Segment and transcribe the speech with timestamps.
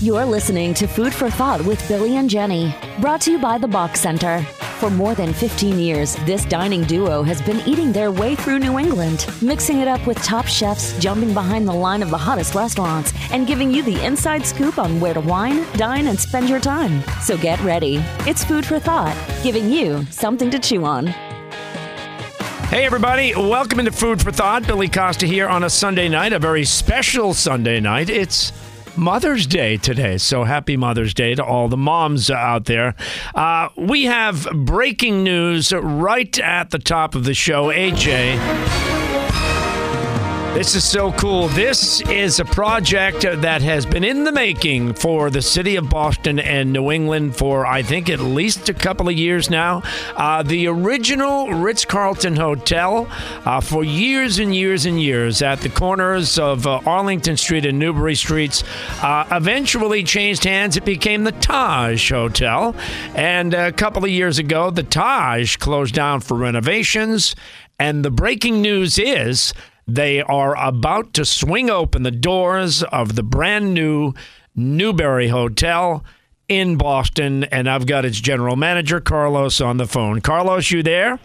[0.00, 3.66] You're listening to Food for Thought with Billy and Jenny, brought to you by the
[3.66, 4.42] Boch Center.
[4.78, 8.78] For more than 15 years, this dining duo has been eating their way through New
[8.78, 13.12] England, mixing it up with top chefs jumping behind the line of the hottest restaurants
[13.32, 17.02] and giving you the inside scoop on where to wine, dine, and spend your time.
[17.20, 17.96] So get ready.
[18.20, 21.08] It's Food for Thought, giving you something to chew on.
[22.68, 23.34] Hey, everybody.
[23.34, 24.64] Welcome into Food for Thought.
[24.64, 28.08] Billy Costa here on a Sunday night, a very special Sunday night.
[28.08, 28.52] It's
[28.98, 30.18] Mother's Day today.
[30.18, 32.94] So happy Mother's Day to all the moms out there.
[33.34, 37.68] Uh, we have breaking news right at the top of the show.
[37.68, 38.87] AJ.
[40.54, 41.46] This is so cool.
[41.48, 46.40] This is a project that has been in the making for the city of Boston
[46.40, 49.82] and New England for, I think, at least a couple of years now.
[50.16, 53.06] Uh, the original Ritz Carlton Hotel
[53.44, 57.78] uh, for years and years and years at the corners of uh, Arlington Street and
[57.78, 58.64] Newbury Streets
[59.00, 60.76] uh, eventually changed hands.
[60.76, 62.74] It became the Taj Hotel.
[63.14, 67.36] And a couple of years ago, the Taj closed down for renovations.
[67.78, 69.54] And the breaking news is
[69.88, 74.12] they are about to swing open the doors of the brand new
[74.54, 76.04] Newbury Hotel
[76.46, 80.20] in Boston, and I've got its general manager, Carlos, on the phone.
[80.20, 81.18] Carlos, you there?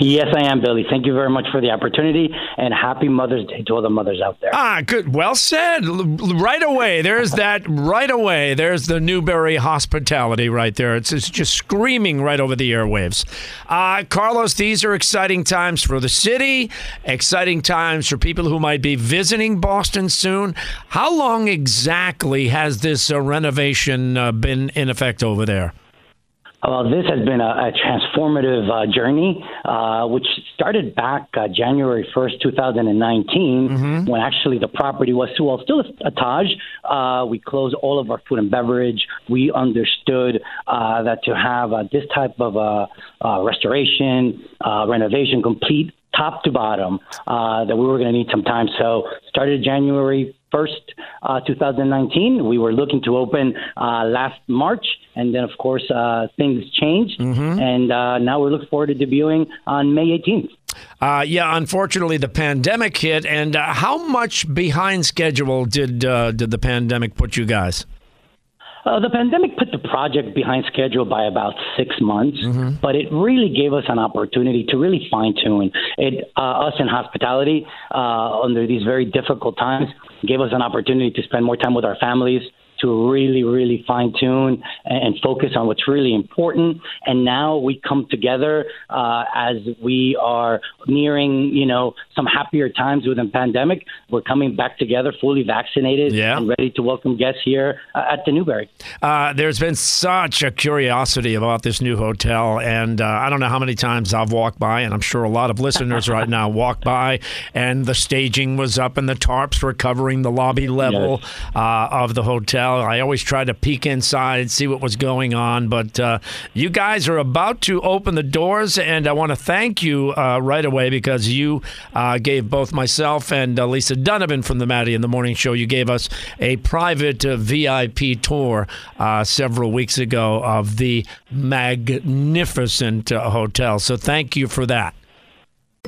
[0.00, 0.84] Yes, I am, Billy.
[0.88, 4.20] Thank you very much for the opportunity, and happy Mother's Day to all the mothers
[4.20, 4.50] out there.
[4.52, 5.12] Ah, good.
[5.12, 5.84] Well said.
[5.84, 7.02] L- right away.
[7.02, 7.62] There's that.
[7.68, 8.54] Right away.
[8.54, 10.94] There's the Newbury hospitality right there.
[10.94, 13.24] It's, it's just screaming right over the airwaves.
[13.68, 16.70] Uh, Carlos, these are exciting times for the city.
[17.04, 20.54] Exciting times for people who might be visiting Boston soon.
[20.88, 25.72] How long exactly has this uh, renovation uh, been in effect over there?
[26.62, 32.06] Well, this has been a, a transformative uh, journey, uh, which started back uh, January
[32.14, 34.10] 1st, 2019, Mm-hmm.
[34.10, 36.46] when actually the property was well, still a Taj.
[36.84, 39.06] Uh, we closed all of our food and beverage.
[39.28, 42.86] We understood uh, that to have uh, this type of uh,
[43.24, 48.28] uh, restoration, uh, renovation, complete top to bottom, uh, that we were going to need
[48.30, 48.66] some time.
[48.78, 50.70] So started January 1st,
[51.22, 52.46] uh, 2019.
[52.46, 57.20] We were looking to open uh, last March, and then, of course, uh, things changed.
[57.20, 60.50] And uh, now we're looking forward to debuting on May 18th.
[61.00, 63.24] Uh, yeah, unfortunately, the pandemic hit.
[63.26, 67.86] And uh, how much behind schedule did uh, did the pandemic put you guys?
[68.84, 72.38] Uh, the pandemic put the project behind schedule by about six months,
[72.80, 76.32] but it really gave us an opportunity to really fine tune it.
[76.36, 79.88] Uh, us in hospitality, uh, under these very difficult times,
[80.26, 82.42] gave us an opportunity to spend more time with our families,
[82.80, 86.80] to really, really fine tune and, focus on what's really important.
[87.04, 93.06] And now we come together uh, as we are nearing, you know, some happier times
[93.06, 93.84] within the pandemic.
[94.10, 96.36] We're coming back together, fully vaccinated Yeah.
[96.36, 98.70] and ready to welcome guests here uh, at the Newbury.
[99.02, 103.48] Uh, there's been such a curiosity about this new hotel, and uh, I don't know
[103.48, 106.48] how many times I've walked by, and I'm sure a lot of listeners right now
[106.48, 107.18] walk by,
[107.54, 111.20] and the staging was up, and the tarps were covering the lobby level
[111.56, 112.67] uh, of the hotel.
[112.76, 116.18] I always tried to peek inside, and see what was going on, but uh,
[116.54, 120.38] you guys are about to open the doors, and I want to thank you uh,
[120.42, 121.62] right away because you
[121.94, 125.52] uh, gave both myself and uh, Lisa Donovan from the Matty in the Morning Show.
[125.52, 126.08] You gave us
[126.38, 128.68] a private uh, VIP tour
[128.98, 133.78] uh, several weeks ago of the magnificent hotel.
[133.78, 134.94] So thank you for that.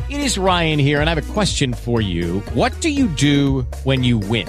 [0.09, 2.41] It is Ryan here, and I have a question for you.
[2.55, 4.49] What do you do when you win?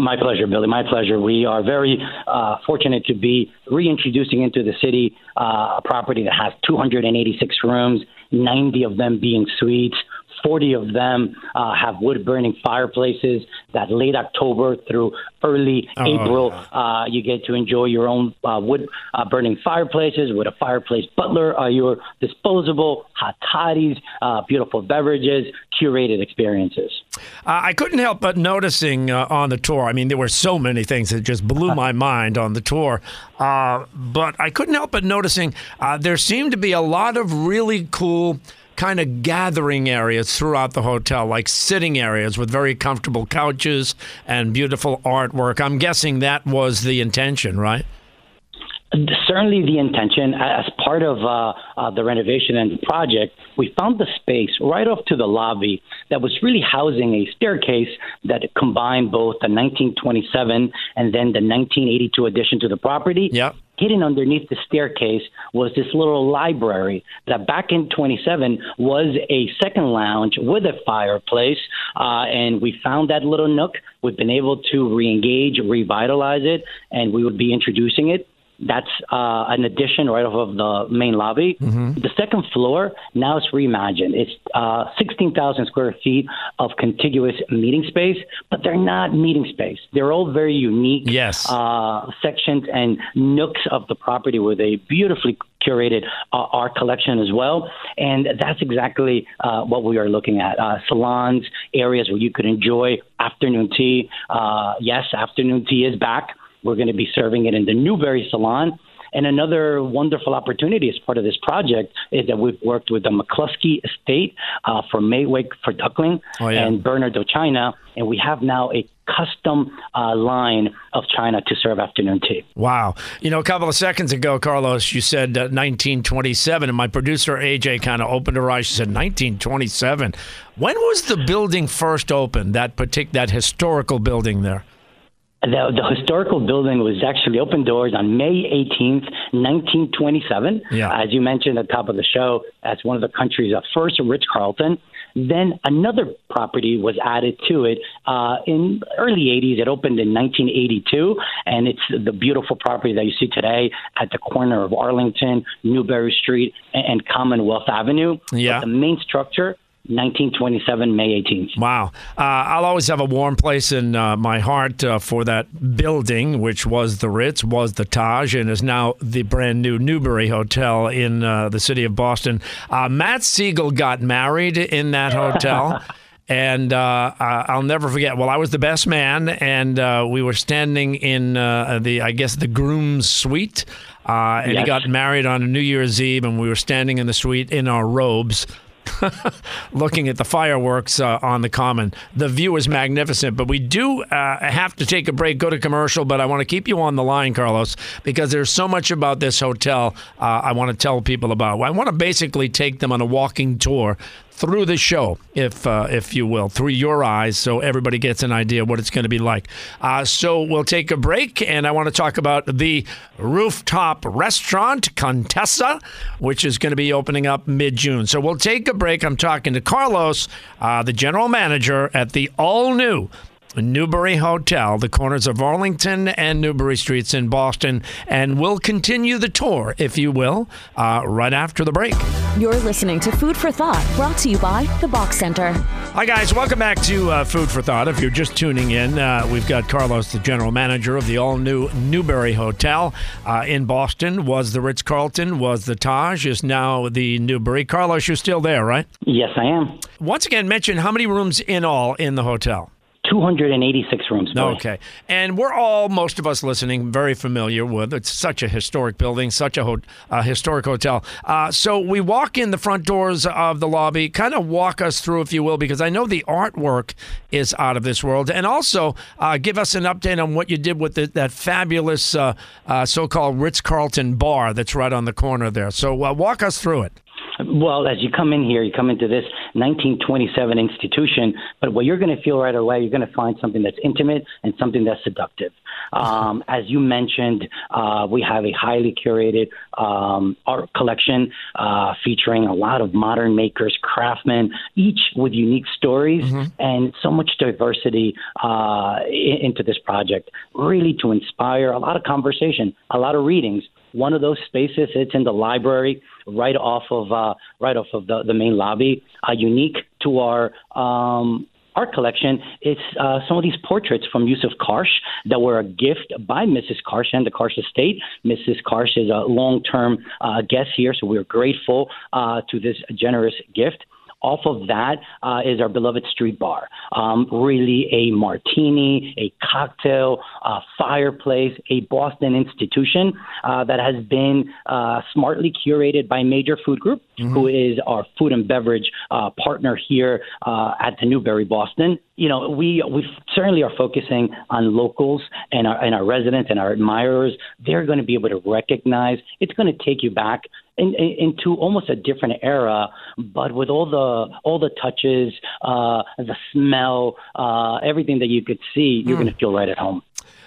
[0.00, 0.68] My pleasure, Billy.
[0.68, 1.20] My pleasure.
[1.20, 6.34] We are very uh, fortunate to be reintroducing into the city uh, a property that
[6.34, 9.96] has 286 rooms, 90 of them being suites,
[10.42, 13.42] 40 of them uh, have wood burning fireplaces.
[13.74, 15.12] That late October through
[15.42, 20.32] early Oh, April, uh, you get to enjoy your own uh, wood uh, burning fireplaces
[20.32, 25.46] with a fireplace butler, uh, your disposable hot toddies, uh, beautiful beverages,
[25.80, 26.90] curated experiences.
[27.16, 27.20] Uh,
[27.62, 29.84] I couldn't help but noticing uh, on the tour.
[29.84, 33.00] I mean, there were so many things that just blew my mind on the tour.
[33.38, 37.46] Uh, but I couldn't help but noticing uh, there seemed to be a lot of
[37.46, 38.40] really cool
[38.78, 44.54] kind of gathering areas throughout the hotel, like sitting areas with very comfortable couches and
[44.54, 45.60] beautiful artwork.
[45.60, 47.84] I'm guessing that was the intention, right?
[49.26, 53.98] Certainly, the intention as part of uh, uh, the renovation and the project, we found
[53.98, 57.90] the space right off to the lobby that was really housing a staircase
[58.24, 63.28] that combined both the 1927 and then the 1982 addition to the property.
[63.30, 63.56] Yep.
[63.78, 65.22] Hidden underneath the staircase
[65.52, 71.58] was this little library that back in 27 was a second lounge with a fireplace.
[71.96, 73.72] Uh, and we found that little nook.
[74.02, 78.28] We've been able to re engage, revitalize it, and we would be introducing it
[78.66, 81.56] that's uh, an addition right off of the main lobby.
[81.60, 84.14] The second floor now it's reimagined.
[84.14, 86.26] It's uh, 16,000 square feet
[86.58, 88.16] of contiguous meeting space,
[88.50, 89.78] but they're not meeting space.
[89.92, 91.46] They're all very unique Yes.
[91.48, 97.32] uh, sections and nooks of the property with a beautifully curated uh, art collection as
[97.32, 97.70] well.
[97.96, 100.58] And that's exactly uh, what we are looking at.
[100.58, 101.44] Uh, salons,
[101.74, 104.08] areas where you could enjoy afternoon tea.
[104.30, 106.30] Uh, yes, afternoon tea is back.
[106.62, 108.78] We're going to be serving it in the Newbury Salon.
[109.10, 113.08] And another wonderful opportunity as part of this project is that we've worked with the
[113.10, 114.34] McCloskey Estate
[114.66, 116.66] uh, for Make Way for Duckling Oh, yeah.
[116.66, 121.78] and Bernardaud China, and we have now a custom uh, line of China to serve
[121.78, 122.44] afternoon tea.
[122.54, 122.96] Wow.
[123.22, 127.36] You know, a couple of seconds ago, Carlos, you said uh, 1927, and my producer,
[127.38, 128.66] AJ, kind of opened her eyes.
[128.66, 130.12] She said 1927.
[130.56, 134.64] When was the building first opened, that, partic- that historical building there?
[135.42, 140.62] The, the historical building was actually opened doors on May 18th, 1927.
[140.72, 140.90] Yeah.
[140.92, 143.60] As you mentioned at the top of the show, as one of the country's uh,
[143.72, 144.78] first Ritz Carlton.
[145.14, 149.60] Then another property was added to it uh, in early 80s.
[149.60, 153.70] It opened in 1982, and it's the beautiful property that you see today
[154.00, 158.18] at the corner of Arlington, Newbury Street, and, and Commonwealth Avenue.
[158.32, 158.60] Yeah.
[158.60, 159.56] But the main structure,
[159.88, 161.58] 1927, May 18th.
[161.58, 161.92] Wow.
[162.16, 166.40] Uh, I'll always have a warm place in uh, my heart uh, for that building,
[166.40, 170.88] which was the Ritz, was the Taj, and is now the brand new Newbury Hotel
[170.88, 172.40] in uh, the city of Boston.
[172.70, 175.82] Uh, Matt Siegel got married in that hotel.
[176.30, 178.18] And uh, I- I'll never forget.
[178.18, 182.10] Well, I was the best man, and uh, we were standing in uh, the, I
[182.10, 183.64] guess, the groom's suite.
[184.04, 187.14] Uh, and he got married on New Year's Eve, and we were standing in the
[187.14, 188.46] suite in our robes
[189.72, 191.92] looking at the fireworks uh, on the common.
[192.16, 195.58] The view is magnificent, but we do uh, have to take a break, go to
[195.58, 196.04] commercial.
[196.04, 199.20] But I want to keep you on the line, Carlos, because there's so much about
[199.20, 201.60] this hotel uh, I want to tell people about.
[201.60, 203.96] I want to basically take them on a walking tour
[204.38, 208.30] through the show, if uh, if you will, through your eyes, so everybody gets an
[208.30, 209.48] idea what it's going to be like.
[209.80, 212.86] Uh, so we'll take a break, and I want to talk about the
[213.18, 215.80] rooftop restaurant Contessa,
[216.20, 218.06] which is going to be opening up mid June.
[218.06, 219.02] So we'll take a break.
[219.02, 220.28] I'm talking to Carlos,
[220.60, 223.08] uh, the general manager at the all new.
[223.56, 229.28] Newbury Hotel, the corners of Arlington and Newbury Streets in Boston, and we'll continue the
[229.28, 231.94] tour, if you will, uh, right after the break.
[232.38, 235.52] You're listening to Food for Thought, brought to you by the Boch Center.
[235.52, 236.32] Hi, guys.
[236.32, 237.88] Welcome back to uh, Food for Thought.
[237.88, 241.36] If you're just tuning in, uh, we've got Carlos, the general manager of the all
[241.36, 242.94] new Newbury Hotel
[243.26, 244.24] uh, in Boston.
[244.24, 247.64] Was the Ritz Carlton, was the Taj, is now the Newbury.
[247.64, 248.86] Carlos, you're still there, right?
[249.04, 249.80] Yes, I am.
[249.98, 252.70] Once again, mention how many rooms in all in the hotel?
[253.10, 254.32] 286 rooms.
[254.32, 254.54] Billy.
[254.54, 254.78] Okay.
[255.08, 259.30] And we're all, most of us listening, very familiar with it's such a historic building,
[259.30, 261.04] such a ho- historic hotel.
[261.24, 265.00] Uh, so we walk in the front doors of the lobby, kind of walk us
[265.00, 266.94] through, if you will, because I know the artwork
[267.30, 268.30] is out of this world.
[268.30, 272.14] And also uh, give us an update on what you did with the, that fabulous
[272.14, 272.34] uh,
[272.66, 275.70] uh, so called Ritz Carlton bar that's right on the corner there.
[275.70, 277.00] So uh, walk us through it.
[277.44, 281.98] Well, as you come in here, you come into this 1927 institution, but what you're
[281.98, 285.02] going to feel right away, you're going to find something that's intimate and something that's
[285.04, 285.52] seductive.
[285.92, 292.46] Um, as you mentioned, uh, we have a highly curated um, art collection uh, featuring
[292.46, 296.24] a lot of modern makers, craftsmen, each with unique stories
[296.58, 302.74] and so much diversity uh, into this project, really to inspire a lot of conversation,
[302.90, 303.62] a lot of readings.
[303.92, 308.06] One of those spaces, it's in the library, right off of uh, right off of
[308.06, 309.02] the, the main lobby.
[309.26, 311.46] A unique to our um,
[311.78, 314.94] art collection is uh, some of these portraits from Yousuf Karsh
[315.26, 316.78] that were a gift by Mrs.
[316.86, 318.00] Karsh and the Karsh estate.
[318.24, 318.56] Mrs.
[318.66, 323.34] Karsh is a long term uh, guest here, so we're grateful uh, to this generous
[323.54, 323.84] gift.
[324.20, 326.68] Off of that uh, is our beloved street bar.
[326.92, 333.12] Um, really, a martini, a cocktail, a fireplace, a Boston institution
[333.44, 338.32] uh, that has been uh, smartly curated by Major Food Group, who is our food
[338.32, 341.98] and beverage uh, partner here uh, at the Newbury Boston.
[342.16, 345.22] You know, we we certainly are focusing on locals
[345.52, 347.32] and our and our residents and our admirers.
[347.64, 349.18] They're going to be able to recognize.
[349.40, 350.42] It's going to take you back
[350.78, 356.02] in, in, into almost a different era, but with all the all the touches, uh,
[356.18, 360.02] the smell, uh, everything that you could see, you're going to feel right at home.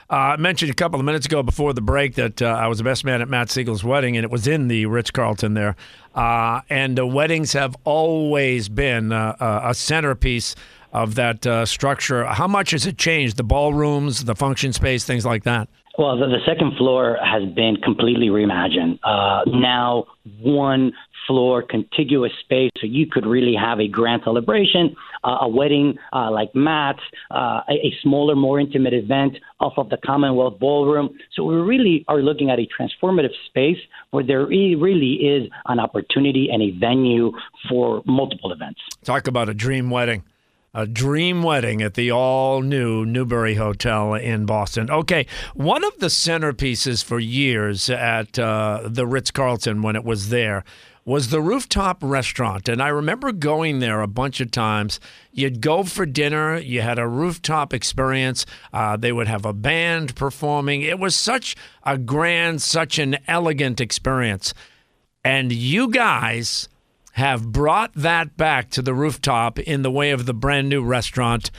[0.09, 2.79] Uh, I mentioned a couple of minutes ago before the break that uh, I was
[2.79, 5.77] the best man at Matt Siegel's wedding, and it was in the Ritz Carlton there.
[6.13, 10.53] Uh, and uh, weddings have always been uh, a centerpiece
[10.91, 12.25] of that uh, structure.
[12.25, 13.37] How much has it changed?
[13.37, 15.69] The ballrooms, the function space, things like that.
[15.97, 18.99] Well, the, the second floor has been completely reimagined.
[19.03, 20.05] Uh, now,
[20.39, 20.93] one
[21.27, 26.31] floor contiguous space, so you could really have a grand celebration, uh, a wedding uh,
[26.31, 31.09] like Matt's, uh, a, a smaller, more intimate event off of the Commonwealth Ballroom.
[31.35, 33.77] So we really are looking at a transformative space
[34.11, 37.31] where there really, really is an opportunity and a venue
[37.69, 38.79] for multiple events.
[39.03, 40.23] Talk about a dream wedding.
[40.73, 44.89] A dream wedding at the all new Newbury Hotel in Boston.
[44.89, 50.29] Okay, one of the centerpieces for years at uh, the Ritz Carlton when it was
[50.29, 50.63] there
[51.03, 52.69] was the rooftop restaurant.
[52.69, 55.01] And I remember going there a bunch of times.
[55.33, 58.45] You'd go for dinner, you had a rooftop experience.
[58.71, 60.83] Uh, they would have a band performing.
[60.83, 64.53] It was such a grand, such an elegant experience.
[65.25, 66.69] And you guys
[67.13, 71.51] have brought that back to the rooftop in the way of the brand new restaurant,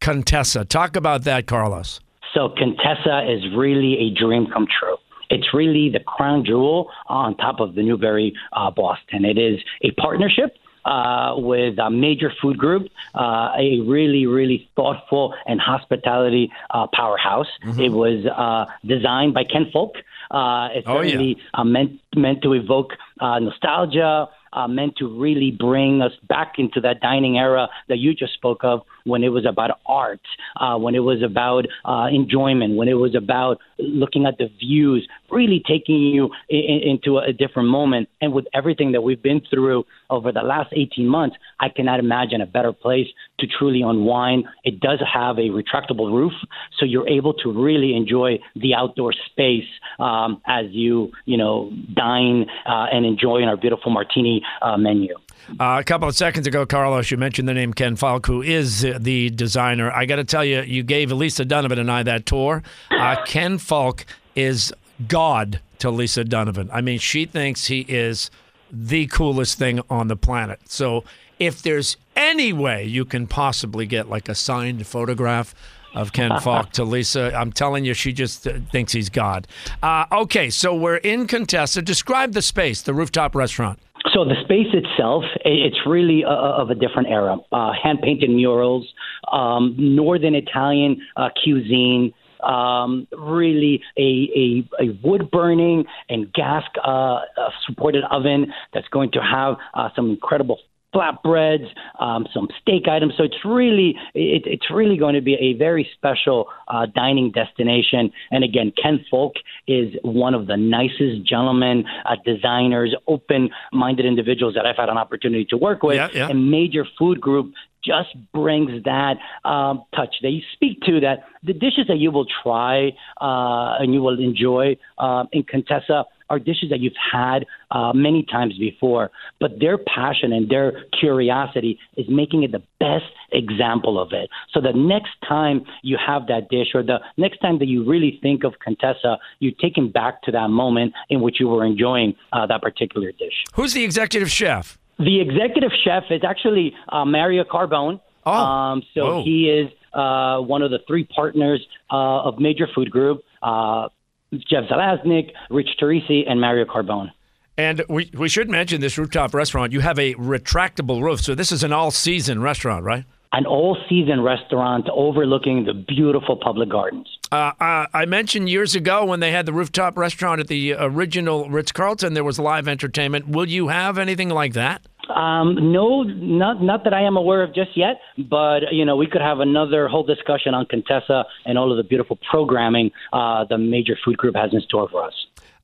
[0.00, 0.64] Contessa.
[0.64, 2.00] Talk about that, Carlos.
[2.34, 4.96] So Contessa is really a dream come true.
[5.30, 9.24] It's really the crown jewel on top of the Newbury uh, Boston.
[9.24, 15.34] It is a partnership uh, with a major food group, uh, a really, really thoughtful
[15.46, 17.48] and hospitality uh, powerhouse.
[17.78, 19.96] It was uh, designed by Ken Fulk.
[20.30, 21.10] Uh, it's Oh, yeah.
[21.10, 26.54] certainly uh, meant meant to evoke uh, nostalgia, uh, meant to really bring us back
[26.58, 30.20] into that dining era that you just spoke of when it was about art,
[30.60, 35.02] uh, when it was about uh, enjoyment, when it was about looking at the views,
[35.30, 38.08] really taking you i- i- into a different moment.
[38.20, 42.40] And with everything that we've been through over the last 18 months, I cannot imagine
[42.40, 43.08] a better place
[43.40, 44.44] to truly unwind.
[44.64, 46.32] It does have a retractable roof,
[46.78, 52.46] so you're able to really enjoy the outdoor space um, as you, you know, dine
[52.66, 55.14] uh, and enjoy in our beautiful martini uh, menu.
[55.58, 58.82] Uh, a couple of seconds ago, Carlos, you mentioned the name Ken Fulk, who is
[58.82, 59.90] the designer.
[59.90, 62.62] I got to tell you, you gave Lisa Donovan and I that tour.
[62.90, 64.04] Uh, Ken Fulk
[64.36, 64.72] is
[65.06, 66.68] God to Lisa Donovan.
[66.72, 68.30] I mean, she thinks he is
[68.70, 70.60] the coolest thing on the planet.
[70.66, 71.04] So
[71.38, 75.54] if there's any way you can possibly get like a signed photograph
[75.94, 79.46] of Ken Fulk to Lisa, I'm telling you, she just uh, thinks he's God.
[79.82, 81.80] Uh, okay, so we're in Contessa.
[81.80, 83.78] Describe the space, the rooftop restaurant.
[84.12, 87.36] So the space itself, it's really uh, of a different era.
[87.52, 88.86] Uh, hand painted murals,
[89.30, 92.12] um, northern Italian uh, cuisine.
[92.42, 97.20] Um, really, a, a, a wood burning and gas uh, uh,
[97.66, 100.60] supported oven that's going to have uh, some incredible
[100.94, 101.66] flatbreads,
[102.00, 103.14] um, some steak items.
[103.16, 108.10] So it's really it, it's really going to be a very special uh, dining destination.
[108.30, 109.34] And again, Ken Fulk
[109.66, 115.46] is one of the nicest gentlemen, uh, designers, open-minded individuals that I've had an opportunity
[115.50, 115.96] to work with.
[115.96, 116.28] Yeah, yeah.
[116.28, 117.52] And Major Food Group
[117.84, 119.14] just brings that
[119.44, 120.16] um, touch.
[120.22, 122.88] They speak to that the dishes that you will try
[123.20, 128.24] uh, and you will enjoy uh, in Contessa are dishes that you've had uh, many
[128.24, 134.12] times before, but their passion and their curiosity is making it the best example of
[134.12, 134.30] it.
[134.52, 138.18] So the next time you have that dish, or the next time that you really
[138.22, 142.46] think of Contessa, you're taken back to that moment in which you were enjoying uh,
[142.46, 143.34] that particular dish.
[143.54, 144.78] Who's the executive chef?
[144.98, 148.00] The executive chef is actually uh, Mario Carbone.
[148.26, 148.32] Oh.
[148.32, 149.24] Um, so Whoa.
[149.24, 153.22] he is uh, one of the three partners uh, of Major Food Group.
[153.42, 153.88] Uh,
[154.32, 157.10] Jeff Zalaznick, Rich Torrisi, and Mario Carbone.
[157.56, 159.72] And we, we should mention this rooftop restaurant.
[159.72, 163.04] You have a retractable roof, so this is an all season restaurant, right?
[163.30, 167.06] An all-season restaurant overlooking the beautiful public gardens.
[167.30, 171.50] Uh, uh, I mentioned years ago when they had the rooftop restaurant at the original
[171.50, 173.28] Ritz Carlton, there was live entertainment.
[173.28, 174.80] Will you have anything like that?
[175.10, 178.00] Um, no, not not that I am aware of just yet.
[178.16, 181.84] But you know, we could have another whole discussion on Contessa and all of the
[181.84, 185.14] beautiful programming uh, the major food group has in store for us.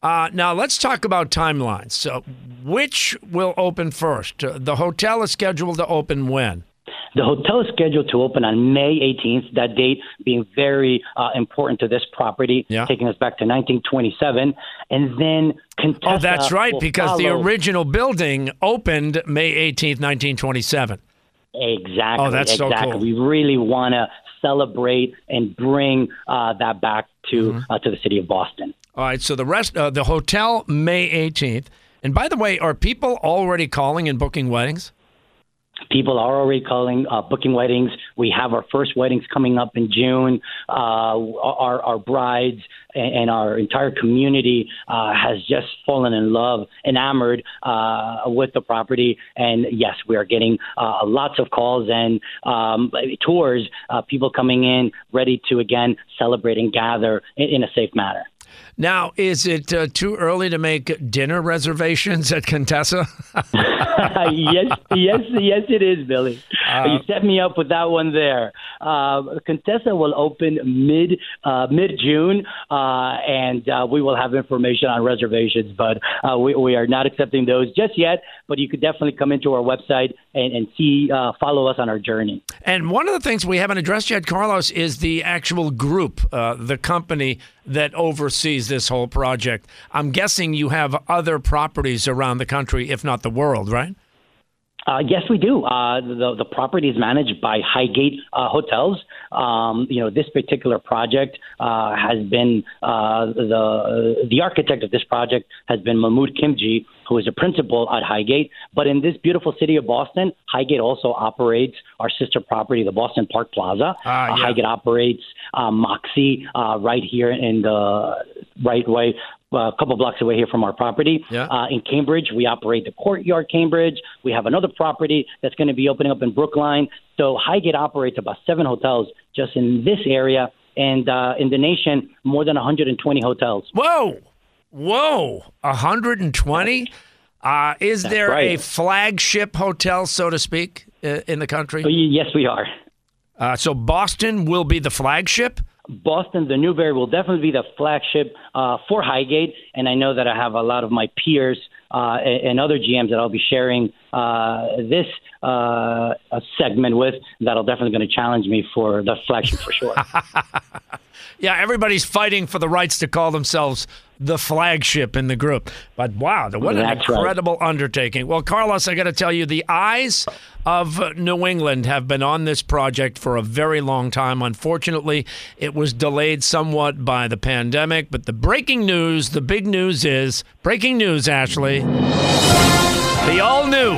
[0.03, 1.93] Uh, now let's talk about timelines.
[1.93, 2.23] So,
[2.63, 4.45] which will open first?
[4.45, 6.65] Uh, the hotel is scheduled to open when?
[7.15, 11.81] The hotel is scheduled to open on May 18th, that date being very uh, important
[11.81, 12.85] to this property, Yeah.
[12.87, 14.55] taking us back to 1927.
[14.91, 16.15] And then Contessa.
[16.15, 20.99] Oh, that's right, because the original building opened May 18th, 1927.
[21.55, 22.27] Exactly.
[22.27, 22.99] Oh, that's so cool.
[22.99, 24.09] We really want to
[24.43, 27.73] celebrate and bring uh, that back to Mm-hmm.
[27.73, 28.75] uh, to the city of Boston.
[28.97, 31.67] All right, so the rest, uh, the hotel May 18th.
[32.03, 34.93] And by the way, are people already calling and booking weddings?
[35.91, 37.91] People are already calling, uh, booking weddings.
[38.17, 40.41] We have our first weddings coming up in June.
[40.69, 42.61] Uh, our, our brides
[42.95, 49.19] and, our entire community uh, has just fallen in love, enamored uh, with the property.
[49.37, 52.91] And yes, we are getting uh, lots of calls and um,
[53.25, 53.69] tours.
[53.91, 58.25] Uh, people coming in ready to again celebrate and gather in, in a safe manner.
[58.77, 63.07] Now, is it uh, too early to make dinner reservations at Contessa?
[63.35, 66.43] yes, yes, yes, it is, Billy.
[66.69, 68.53] Uh, you set me up with that one there.
[68.81, 74.89] Uh, Contessa will open mid uh, mid June, uh, and uh, we will have information
[74.89, 75.75] on reservations.
[75.77, 78.23] But uh, we, we are not accepting those just yet.
[78.49, 81.89] But you could definitely come into our website and, and see, uh, follow us on
[81.89, 82.43] our journey.
[82.63, 86.55] And one of the things we haven't addressed yet, Carlos, is the actual group, uh,
[86.55, 89.67] the company that oversees this whole project.
[89.93, 93.95] I'm guessing you have other properties around the country, if not the world, right?
[94.87, 95.65] Uh, yes, we do.
[95.65, 99.03] Uh, the the property is managed by Highgate uh, Hotels.
[99.33, 105.05] Um, you know, this particular project uh, has been uh, the the architect of this
[105.05, 108.51] project has been Mahmood Khimji, who is a principal at Highgate.
[108.75, 113.27] But in this beautiful city of Boston, Highgate also operates our sister property, the Boston
[113.27, 113.95] Park Plaza.
[114.05, 114.43] Ah, Uh, yeah.
[114.45, 115.23] Highgate operates
[115.55, 118.17] uh, Moxy uh, right here in the
[118.65, 119.15] right way.
[119.53, 121.25] uh, A couple blocks away here from our property.
[121.31, 121.47] Yeah.
[121.47, 123.99] Uh, in Cambridge, we operate the Courtyard Cambridge.
[124.25, 126.89] We have another property that's going to be opening up in Brookline.
[127.19, 132.11] So Highgate operates about seven hotels just in this area, and uh, in the nation,
[132.25, 133.65] more than 120 hotels.
[133.75, 134.19] Whoa,
[134.75, 136.93] whoa, 120.
[137.41, 141.85] Uh, is That's there a flagship hotel, so to speak, uh, in the country?
[141.87, 142.67] Yes, we are.
[143.39, 145.61] Uh, so Boston will be the flagship.
[145.89, 150.27] Boston, the Newbury will definitely be the flagship uh, for Highgate, and I know that
[150.27, 151.59] I have a lot of my peers
[151.91, 155.07] uh, and other GMs that I'll be sharing uh, this
[155.43, 156.15] uh,
[156.57, 159.95] segment with that'll definitely going to challenge me for the flagship for sure.
[161.39, 163.87] Yeah, everybody's fighting for the rights to call themselves
[164.21, 165.71] the flagship in the group.
[165.97, 167.19] But wow, what an That's right.
[167.19, 168.27] incredible undertaking.
[168.27, 170.27] Well, Carlos, I got to tell you, the eyes
[170.65, 174.43] of New England have been on this project for a very long time.
[174.43, 175.27] Unfortunately,
[175.59, 178.11] it was delayed somewhat by the pandemic.
[178.11, 181.85] But the breaking news, the big news is breaking news, Ashley.
[183.27, 183.95] The all new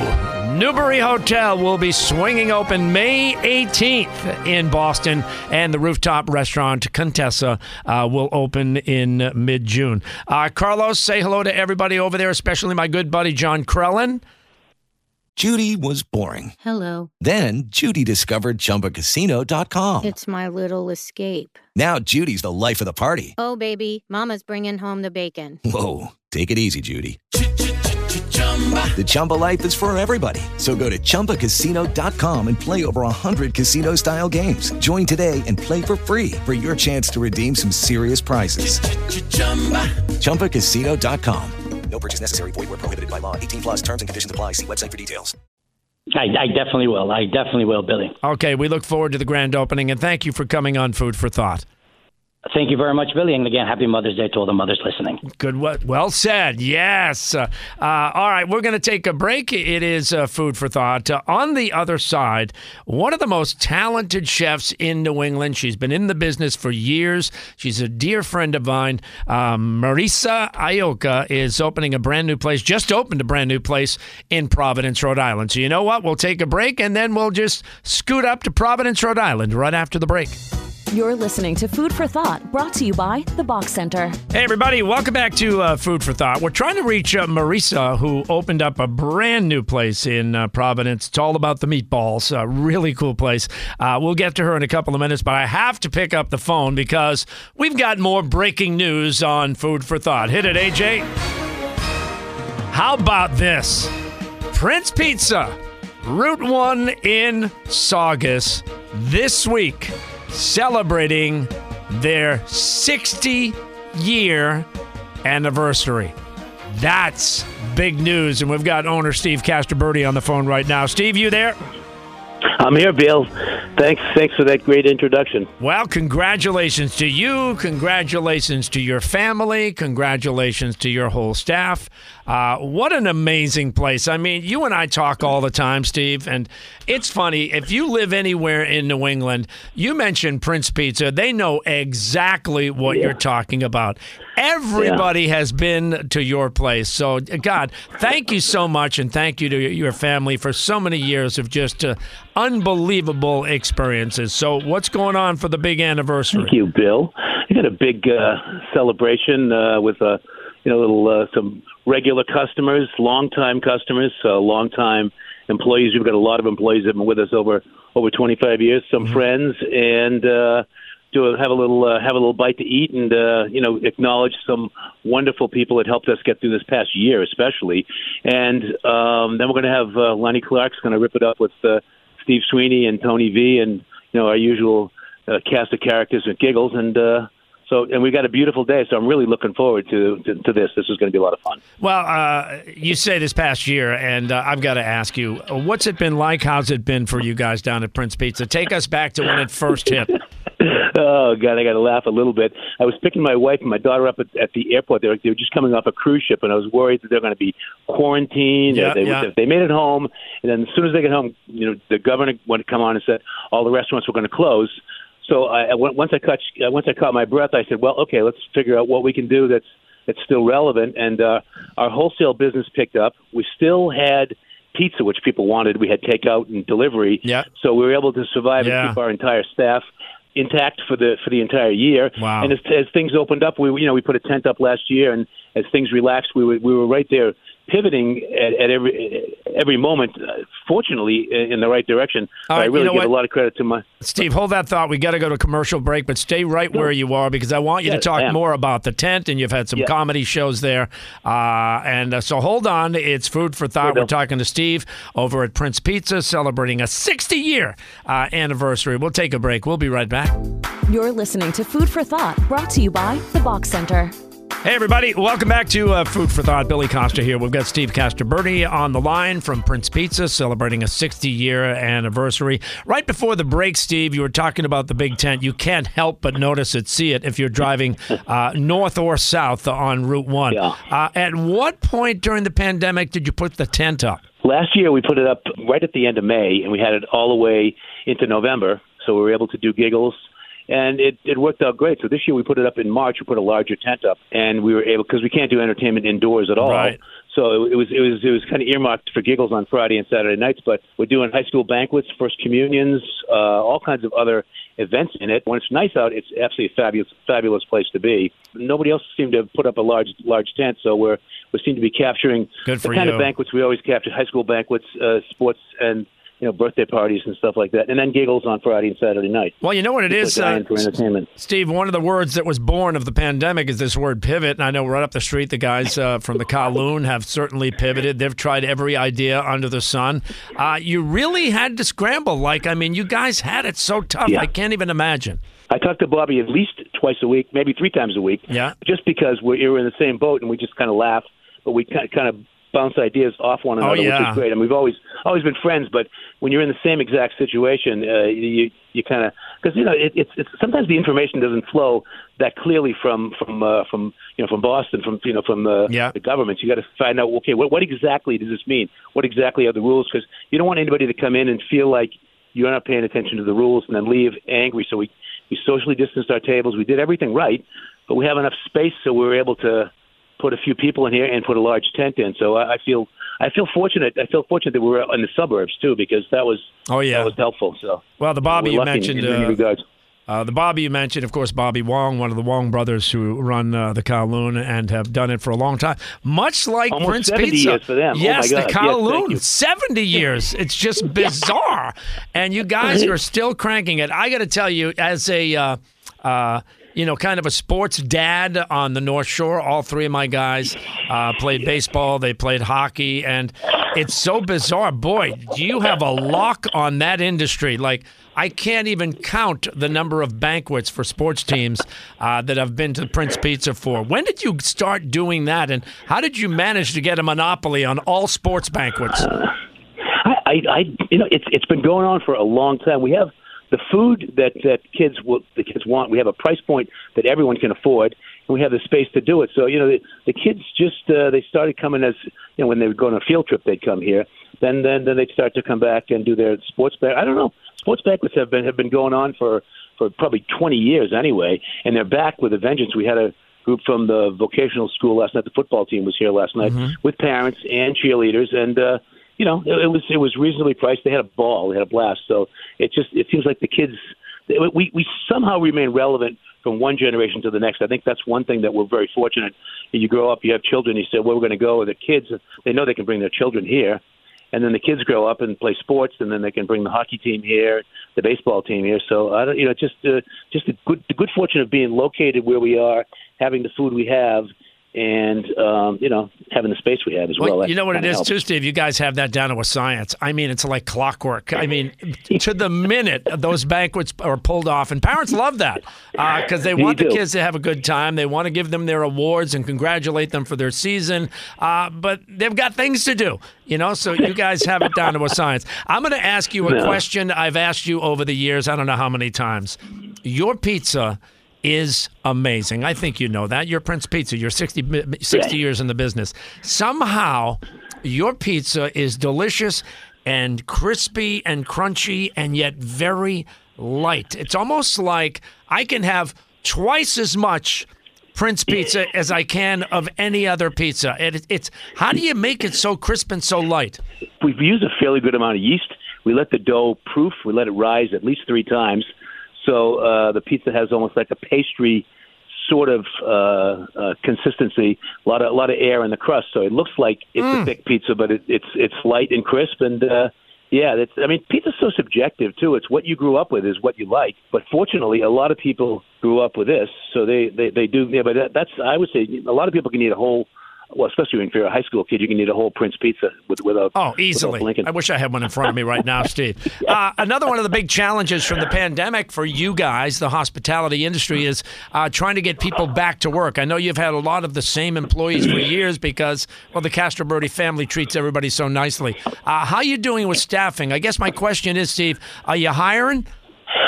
[0.57, 7.59] Newbury Hotel will be swinging open May 18th in Boston, and the rooftop restaurant Contessa
[7.85, 10.01] uh, will open in mid June.
[10.27, 14.23] Uh, Carlos, say hello to everybody over there, especially my good buddy John Krellen.
[15.35, 16.53] Judy was boring.
[16.59, 17.11] Hello.
[17.21, 20.05] Then Judy discovered ChumbaCasino.com.
[20.05, 21.59] It's my little escape.
[21.75, 23.35] Now Judy's the life of the party.
[23.37, 25.59] Oh, baby, Mama's bringing home the bacon.
[25.63, 27.19] Whoa, take it easy, Judy.
[28.37, 30.41] The Chumba life is for everybody.
[30.57, 34.71] So go to ChumbaCasino.com and play over 100 casino style games.
[34.79, 38.79] Join today and play for free for your chance to redeem some serious prizes.
[40.19, 41.51] ChumbaCasino.com.
[41.89, 42.51] No purchase necessary.
[42.51, 43.35] Void where prohibited by law.
[43.37, 44.53] 18 plus terms and conditions apply.
[44.53, 45.35] See website for details.
[46.15, 47.11] I, I definitely will.
[47.11, 48.15] I definitely will, Billy.
[48.23, 51.15] Okay, we look forward to the grand opening, and thank you for coming on Food
[51.15, 51.65] for Thought.
[52.53, 53.33] Thank you very much, Billy.
[53.33, 55.19] And again, happy Mother's Day to all the mothers listening.
[55.37, 55.57] Good.
[55.57, 56.61] Well, said.
[56.61, 57.33] Yes.
[57.35, 57.49] Uh,
[57.81, 58.47] uh, all right.
[58.47, 59.51] We're going to take a break.
[59.51, 61.09] It is uh, food for thought.
[61.09, 62.53] Uh, on the other side,
[62.85, 65.57] one of the most talented chefs in New England.
[65.57, 67.31] She's been in the business for years.
[67.57, 69.01] She's a dear friend of mine.
[69.25, 73.97] Um, Marisa Iocco is opening a brand new place, just opened a brand new place
[74.29, 75.51] in Providence, Rhode Island.
[75.51, 76.03] So, you know what?
[76.03, 79.73] We'll take a break and then we'll just scoot up to Providence, Rhode Island right
[79.73, 80.29] after the break.
[80.93, 84.07] You're listening to Food for Thought, brought to you by The Boch Center.
[84.31, 86.41] Hey, everybody, welcome back to uh, Food for Thought.
[86.41, 90.47] We're trying to reach uh, Marisa, who opened up a brand new place in uh,
[90.47, 91.09] Providence.
[91.09, 92.35] It's all about the meatballs.
[92.35, 93.49] A really cool place.
[93.81, 96.13] Uh, we'll get to her in a couple of minutes, but I have to pick
[96.13, 97.25] up the phone because
[97.57, 100.29] we've got more breaking news on Food for Thought.
[100.29, 101.01] Hit it, AJ.
[102.71, 103.89] How about this?
[104.53, 105.53] Prince Pizza,
[106.05, 109.91] Route 1 in Saugus, this week
[110.29, 111.47] celebrating
[111.89, 113.53] their 60
[113.95, 114.65] year
[115.25, 116.13] anniversary.
[116.75, 117.43] That's
[117.75, 118.41] big news.
[118.41, 120.85] And we've got owner Steve Castraberti on the phone right now.
[120.85, 121.55] Steve, you there?
[122.59, 123.25] I'm here, Bill.
[123.77, 125.47] Thanks, thanks for that great introduction.
[125.59, 127.55] Well, congratulations to you.
[127.55, 129.71] Congratulations to your family.
[129.73, 131.89] Congratulations to your whole staff.
[132.27, 134.05] Uh, what an amazing place.
[134.07, 136.49] I mean, you and I talk all the time, Steve, and
[136.85, 137.53] it's funny.
[137.53, 142.97] If you live anywhere in New England, you mentioned Prince Pizza, they know exactly what
[142.97, 143.03] Yeah.
[143.03, 143.97] you're talking about.
[144.35, 146.89] Everybody has been to your place.
[146.89, 150.97] So, God, thank you so much, and thank you to your family for so many
[150.97, 151.95] years of just uh,
[152.35, 154.33] unbelievable experiences.
[154.33, 156.41] So, what's going on for the big anniversary?
[156.43, 157.13] Thank you, Bill.
[157.15, 158.35] I got a big uh,
[158.73, 160.19] celebration uh, with a
[160.67, 165.13] you know little uh, some regular customers, longtime customers, uh, longtime
[165.47, 165.93] employees.
[165.93, 167.63] We've got a lot of employees that have been with us over
[167.95, 168.83] over 25 years.
[168.91, 170.25] Some friends and.
[170.25, 170.63] Uh,
[171.13, 173.61] do a, have a little uh, have a little bite to eat and uh, you
[173.61, 174.69] know acknowledge some
[175.05, 177.87] wonderful people that helped us get through this past year, especially.
[178.25, 181.39] And um, then we're going to have uh, Lenny Clark's going to rip it up
[181.39, 181.79] with uh,
[182.23, 184.91] Steve Sweeney and Tony V and you know our usual
[185.29, 186.97] uh, cast of characters and giggles and.
[186.97, 187.27] Uh,
[187.69, 190.53] so, and we got a beautiful day, so I'm really looking forward to to, to
[190.53, 190.69] this.
[190.75, 191.61] This is going to be a lot of fun.
[191.81, 195.85] Well, uh, you say this past year, and uh, I've got to ask you, what's
[195.87, 196.43] it been like?
[196.43, 198.45] How's it been for you guys down at Prince Pizza?
[198.45, 200.09] Take us back to when it first hit.
[200.99, 202.53] Oh God, I got to laugh a little bit.
[202.79, 205.03] I was picking my wife and my daughter up at, at the airport.
[205.03, 207.09] They were, they were just coming off a cruise ship, and I was worried that
[207.09, 207.53] they're going to be
[207.85, 208.77] quarantined.
[208.77, 209.25] Yeah, they, yeah.
[209.35, 210.07] they made it home,
[210.41, 212.81] and then as soon as they get home, you know, the governor went to come
[212.81, 214.69] on and said all the restaurants were going to close.
[215.27, 217.95] So I, I once I caught uh, once I caught my breath, I said, "Well,
[218.01, 219.65] okay, let's figure out what we can do that's
[220.05, 221.41] that's still relevant." And uh,
[221.77, 223.13] our wholesale business picked up.
[223.33, 224.35] We still had
[224.75, 225.77] pizza, which people wanted.
[225.77, 227.19] We had takeout and delivery.
[227.23, 227.43] Yeah.
[227.61, 228.81] So we were able to survive Yeah.
[228.81, 229.83] and keep our entire staff
[230.35, 232.11] intact for the for the entire year.
[232.21, 232.43] Wow.
[232.43, 234.89] And as, as things opened up, we you know we put a tent up last
[234.89, 237.33] year, and as things relaxed, we were we were right there
[237.67, 240.11] pivoting at, at every every moment.
[240.21, 242.27] Uh, fortunately, in in the right direction.
[242.49, 243.07] Right, I you really know give what?
[243.07, 243.83] a lot of credit to my.
[244.01, 244.89] Steve, hold that thought.
[244.89, 247.59] We got to go to commercial break, but stay right where you are because I
[247.59, 249.85] want you Yes, to talk more about the tent, and you've had some Yeah.
[249.85, 250.89] comedy shows there.
[251.25, 252.93] Uh, and uh, so hold on.
[252.95, 253.87] It's food for thought.
[253.95, 254.07] We're Bill.
[254.07, 257.75] talking to Steve over at Prince Pizza, celebrating a 60 year
[258.05, 258.97] uh, anniversary.
[258.97, 259.65] We'll take a break.
[259.65, 260.29] We'll be right back.
[260.91, 264.11] You're listening to Food for Thought, brought to you by The Boch Center.
[264.49, 265.13] Hey, everybody.
[265.13, 266.67] Welcome back to uh, Food for Thought.
[266.67, 267.37] Billy Costa here.
[267.37, 272.59] We've got Steve Castraberti on the line from Prince Pizza, celebrating a 60 year anniversary.
[272.85, 275.43] Right before the break, Steve, you were talking about the big tent.
[275.43, 279.67] You can't help but notice it, see it, if you're driving uh, north or south
[279.67, 280.53] on Route 1.
[280.53, 280.75] Yeah.
[280.89, 284.21] Uh, at what point during the pandemic did you put the tent up?
[284.43, 286.93] Last year, we put it up right at the end of May, and we had
[286.93, 288.81] it all the way into November.
[289.05, 290.15] So we were able to do giggles,
[290.69, 291.99] and it, it worked out great.
[292.01, 293.17] So this year, we put it up in March.
[293.19, 296.05] We put a larger tent up, and we were able because we can't do entertainment
[296.05, 296.71] indoors at all.
[296.71, 296.99] Right.
[297.35, 299.97] So it, it was it was it was kind of earmarked for giggles on Friday
[299.97, 300.59] and Saturday nights.
[300.65, 304.43] But we're doing high school banquets, first communions, uh, all kinds of other
[304.77, 305.43] events in it.
[305.45, 308.33] When it's nice out, it's absolutely a fabulous fabulous place to be.
[308.53, 311.17] Nobody else seemed to have put up a large large tent, so we're
[311.53, 313.13] we seem to be capturing the kind you.
[313.13, 316.05] of banquets we always capture: high school banquets, uh, sports, and
[316.39, 319.29] you know birthday parties and stuff like that, and then giggles on Friday and Saturday
[319.29, 319.53] night.
[319.61, 321.29] Well, you know what it is, are uh, for entertainment.
[321.35, 324.57] Steve, one of the words that was born of the pandemic is this word pivot.
[324.57, 327.71] And I know right up the street, the guys uh, from the Kowloon have certainly
[327.71, 328.19] pivoted.
[328.19, 330.21] They've tried every idea under the sun.
[330.55, 332.37] Uh, you really had to scramble.
[332.37, 334.29] Like, I mean, you guys had it so tough.
[334.29, 334.41] Yeah.
[334.41, 335.39] I can't even imagine.
[335.69, 338.41] I talk to Bobby at least twice a week, maybe three times a week.
[338.47, 338.73] Yeah.
[338.85, 341.23] Just because we're, we're in the same boat and we just kind of laugh,
[341.65, 342.35] but we kind of
[342.77, 344.19] bounce ideas off one Oh, another, yeah.
[344.19, 344.51] which is great.
[344.53, 346.05] And we've always always been friends, but
[346.41, 349.91] when you're in the same exact situation, uh, you you kind of because you know
[350.05, 352.03] it, it's, it's sometimes the information doesn't flow
[352.39, 354.01] that clearly from from uh, from
[354.37, 356.11] you know from Boston from you know from the, Yeah.
[356.11, 356.59] the government.
[356.61, 358.87] You got to find out okay what what exactly does this mean?
[359.13, 360.07] What exactly are the rules?
[360.11, 362.11] Because you don't want anybody to come in and feel like
[362.53, 364.85] you're not paying attention to the rules and then leave angry.
[364.89, 365.09] So we
[365.49, 366.75] we socially distanced our tables.
[366.77, 367.63] We did everything right,
[368.07, 369.91] but we have enough space so we were able to
[370.39, 372.35] put a few people in here and put a large tent in.
[372.39, 373.07] So I, I feel
[373.39, 374.17] I feel fortunate.
[374.17, 377.17] I feel fortunate that we were in the suburbs too because that was Oh, yeah.
[377.19, 377.75] that was helpful.
[377.81, 379.59] So Well, the Bobby you lucky in- mentioned.
[379.59, 379.75] in uh.
[380.29, 383.39] Uh, the Bobby you mentioned, of course, Bobby Wong, one of the Wong brothers who
[383.39, 385.95] run uh, the Kowloon and have done it for a long time.
[386.21, 387.69] Much like Almost Prince 70 Pizza.
[387.69, 388.13] years for them.
[388.17, 388.67] Oh, my Yes, God.
[388.67, 389.37] the Kowloon, you.
[389.37, 390.53] 70 years.
[390.55, 391.93] It's just bizarre.
[392.33, 394.11] and you guys are still cranking it.
[394.11, 395.55] I got to tell you, as a.
[395.55, 395.77] Uh,
[396.25, 396.59] uh,
[396.97, 399.61] you know, kind of a sports dad on the North Shore.
[399.61, 400.75] All three of my guys
[401.11, 403.53] uh, played baseball, they played hockey, and
[403.95, 404.91] it's so bizarre.
[404.91, 407.77] Boy, do you have a lock on that industry?
[407.77, 408.03] Like,
[408.35, 411.81] I can't even count the number of banquets for sports teams
[412.19, 414.03] uh, that I've been to Prince Pizza for.
[414.03, 417.85] When did you start doing that, and how did you manage to get a monopoly
[417.85, 419.21] on all sports banquets?
[419.21, 420.79] I, I,
[421.11, 423.03] you know, it's it's been going on for a long time.
[423.03, 423.29] We have
[423.69, 426.09] the food that that kids will the kids want.
[426.09, 428.15] We have a price point that everyone can afford,
[428.47, 429.49] and we have the space to do it.
[429.55, 432.79] So you know, the, the kids just uh, they started coming as you know when
[432.79, 434.25] they would go on a field trip, they'd come here.
[434.61, 437.17] Then then then they'd start to come back and do their sports bank.
[437.17, 437.53] I don't know.
[437.77, 439.63] Sports banquets have been have been going on for
[439.97, 442.95] for probably 20 years anyway, and they're back with a vengeance.
[442.95, 443.33] We had a
[443.65, 445.43] group from the vocational school last night.
[445.43, 446.93] The football team was here last night Mm-hmm.
[447.03, 448.99] with parents and cheerleaders, and uh,
[449.37, 451.01] you know it, it was it was reasonably priced.
[451.03, 452.21] They had a ball, they had a blast.
[452.27, 452.47] So
[452.79, 453.93] it just it seems like the kids
[454.73, 457.81] we we somehow remain relevant from one generation to the next.
[457.81, 459.53] I think that's one thing that we're very fortunate.
[459.91, 462.27] You grow up, you have children, you say, "Where we're going to go?" The kids,
[462.65, 463.99] they know they can bring their children here,
[464.51, 466.89] and then the kids grow up and play sports, and then they can bring the
[466.89, 467.83] hockey team here,
[468.15, 468.99] the baseball team here.
[469.07, 470.21] So I don't, you know, just uh,
[470.51, 473.05] just a good the good fortune of being located where we are,
[473.39, 474.45] having the food we have,
[474.95, 477.59] and um, you know, having the space we have as well.
[477.59, 478.29] Well, you know what it is helps.
[478.29, 478.63] too, Steve.
[478.63, 480.15] You guys have that down to a science.
[480.21, 481.53] I mean, it's like clockwork.
[481.53, 481.91] I mean,
[482.39, 486.97] to the minute those banquets are pulled off, and parents love that because they want
[486.97, 488.15] the kids to have a good time.
[488.15, 492.21] They want to give them their awards and congratulate them for their season, uh, but
[492.27, 493.39] they've got things to do.
[493.65, 495.65] You know, so you guys have it down to a science.
[495.87, 496.85] I'm going to ask you a No.
[496.85, 498.67] question I've asked you over the years.
[498.69, 499.77] I don't know how many times.
[500.23, 501.19] Your pizza
[501.63, 502.83] is amazing.
[502.83, 503.67] I think you know that.
[503.67, 504.37] You're Prince Pizza.
[504.37, 506.33] You're 60, mi- 60 years in the business.
[506.61, 507.57] Somehow,
[508.03, 509.83] your pizza is delicious
[510.25, 513.45] and crispy and crunchy and yet very
[513.77, 514.35] light.
[514.35, 517.87] It's almost like I can have twice as much
[518.35, 521.15] Prince Pizza as I can of any other pizza.
[521.19, 523.99] It, it's how do you make it so crisp and so light?
[524.43, 525.91] we've used a fairly good amount of yeast.
[526.23, 527.33] We let the dough proof.
[527.45, 529.05] We let it rise at least three times,
[529.67, 532.05] so uh, the pizza has almost like a pastry
[532.69, 534.97] sort of uh, uh, consistency.
[535.25, 537.45] A lot of a lot of air in the crust, so it looks like it's
[537.45, 539.79] a thick pizza, but it, it's it's light and crisp.
[539.79, 540.29] And uh,
[540.69, 542.75] yeah, that's, I mean, pizza's so subjective too.
[542.75, 544.35] It's what you grew up with is what you like.
[544.51, 548.07] But fortunately, a lot of people grew up with this, so they they, they do.
[548.09, 550.47] Yeah, but that, that's I would say a lot of people can eat a whole.
[550.95, 553.29] Well, especially if you're a high school kid, you can eat a whole Prince pizza
[553.49, 554.61] with with a Oh, easily.
[554.79, 554.87] a.
[554.87, 556.55] I wish I had one in front of me right now, Steve.
[556.87, 561.03] Uh, another one of the big challenges from the pandemic for you guys, the hospitality
[561.05, 563.59] industry, is uh, trying to get people back to work.
[563.59, 566.89] I know you've had a lot of the same employees for years because, well, the
[566.89, 569.17] Castraberti family treats everybody so nicely.
[569.45, 570.93] Uh, how you doing with staffing?
[570.93, 573.27] I guess my question is, Steve, are you hiring?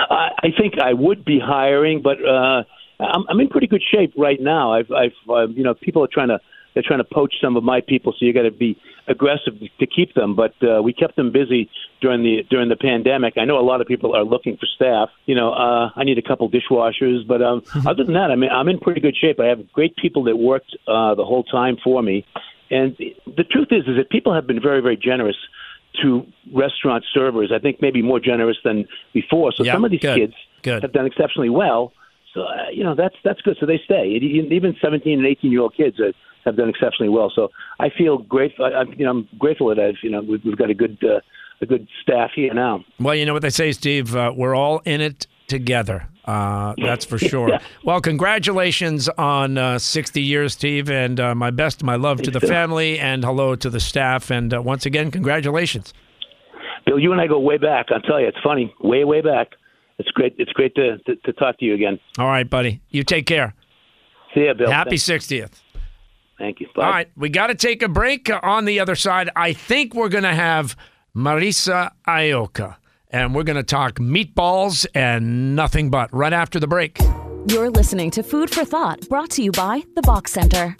[0.09, 2.63] I, I think I would be hiring, but uh,
[2.99, 4.73] I'm, I'm in pretty good shape right now.
[4.73, 6.39] I've, I've, uh, you know, people are trying to
[6.73, 8.77] they're trying to poach some of my people, so you got to be
[9.08, 10.36] aggressive to keep them.
[10.36, 11.69] But uh, we kept them busy
[12.01, 13.34] during the during the pandemic.
[13.38, 15.10] I know a lot of people are looking for staff.
[15.25, 18.49] You know, uh, I need a couple dishwashers, but um, other than that, I mean,
[18.51, 19.39] I'm in pretty good shape.
[19.39, 22.25] I have great people that worked uh, the whole time for me,
[22.69, 25.38] and the truth is, is that people have been very, very generous
[26.03, 27.51] to restaurant servers.
[27.53, 29.51] I think maybe more generous than before.
[29.55, 30.82] So Yeah, some of these good, kids good.
[30.84, 31.93] have done exceptionally well.
[32.36, 33.58] So uh, you know that's that's good.
[33.60, 34.12] So they stay.
[34.12, 36.12] It- Even 17 and 18 year old kids uh,
[36.45, 37.32] have done exceptionally well.
[37.36, 37.49] So
[37.80, 38.65] I feel grateful.
[38.65, 41.19] I, you know, I'm grateful that I've you know we've, we've got a good uh,
[41.62, 42.84] a good staff here now.
[42.99, 44.15] Well, you know what they say, Steve.
[44.15, 46.08] Uh, we're all in it together.
[46.25, 47.60] Uh, that's for sure.
[47.84, 52.39] Well, congratulations on uh, 60 years, Steve, and uh, my best, my love to the
[52.39, 54.30] family, and hello to the staff.
[54.30, 55.93] And uh, once again, congratulations.
[56.86, 57.88] Bill, you and I go way back.
[57.91, 59.49] I'll tell you, it's funny, way way back.
[59.97, 60.36] It's great.
[60.38, 61.99] It's great to to, to talk to you again.
[62.17, 62.82] All right, buddy.
[62.89, 63.54] You take care.
[64.34, 64.69] See ya, Bill.
[64.69, 65.28] Happy Thanks.
[65.28, 65.62] 60th.
[66.39, 66.67] Thank you.
[66.75, 66.84] Bye.
[66.86, 68.30] All right, we got to take a break.
[68.30, 70.75] Uh, On the other side, I think we're going to have
[71.15, 72.75] Marisa Iocco,
[73.12, 76.97] and we're going to talk meatballs and nothing but right after the break.
[77.47, 80.75] You're listening to Food for Thought, brought to you by The Boch Center.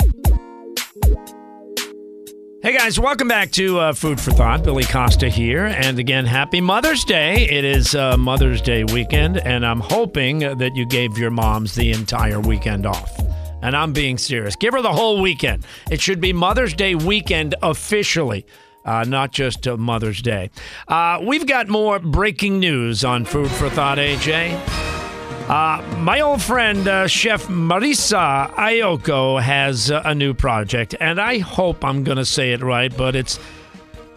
[2.62, 4.63] Hey guys, welcome back to uh, Food for Thought.
[4.63, 7.48] Billy Costa here, and again, happy Mother's Day.
[7.50, 11.91] It is uh, Mother's Day weekend, and I'm hoping that you gave your moms the
[11.91, 13.17] entire weekend off.
[13.62, 14.56] And I'm being serious.
[14.56, 15.65] Give her the whole weekend.
[15.91, 18.45] It should be Mother's Day weekend officially.
[18.86, 20.50] Uh, not just uh, Mother's Day.
[20.88, 24.58] Uh, we've got more breaking news on Food for Thought, AJ.
[25.50, 31.39] Uh, my old friend, uh, Chef Marisa Iocco, has uh, a new project, and I
[31.39, 33.39] hope I'm going to say it right, but it's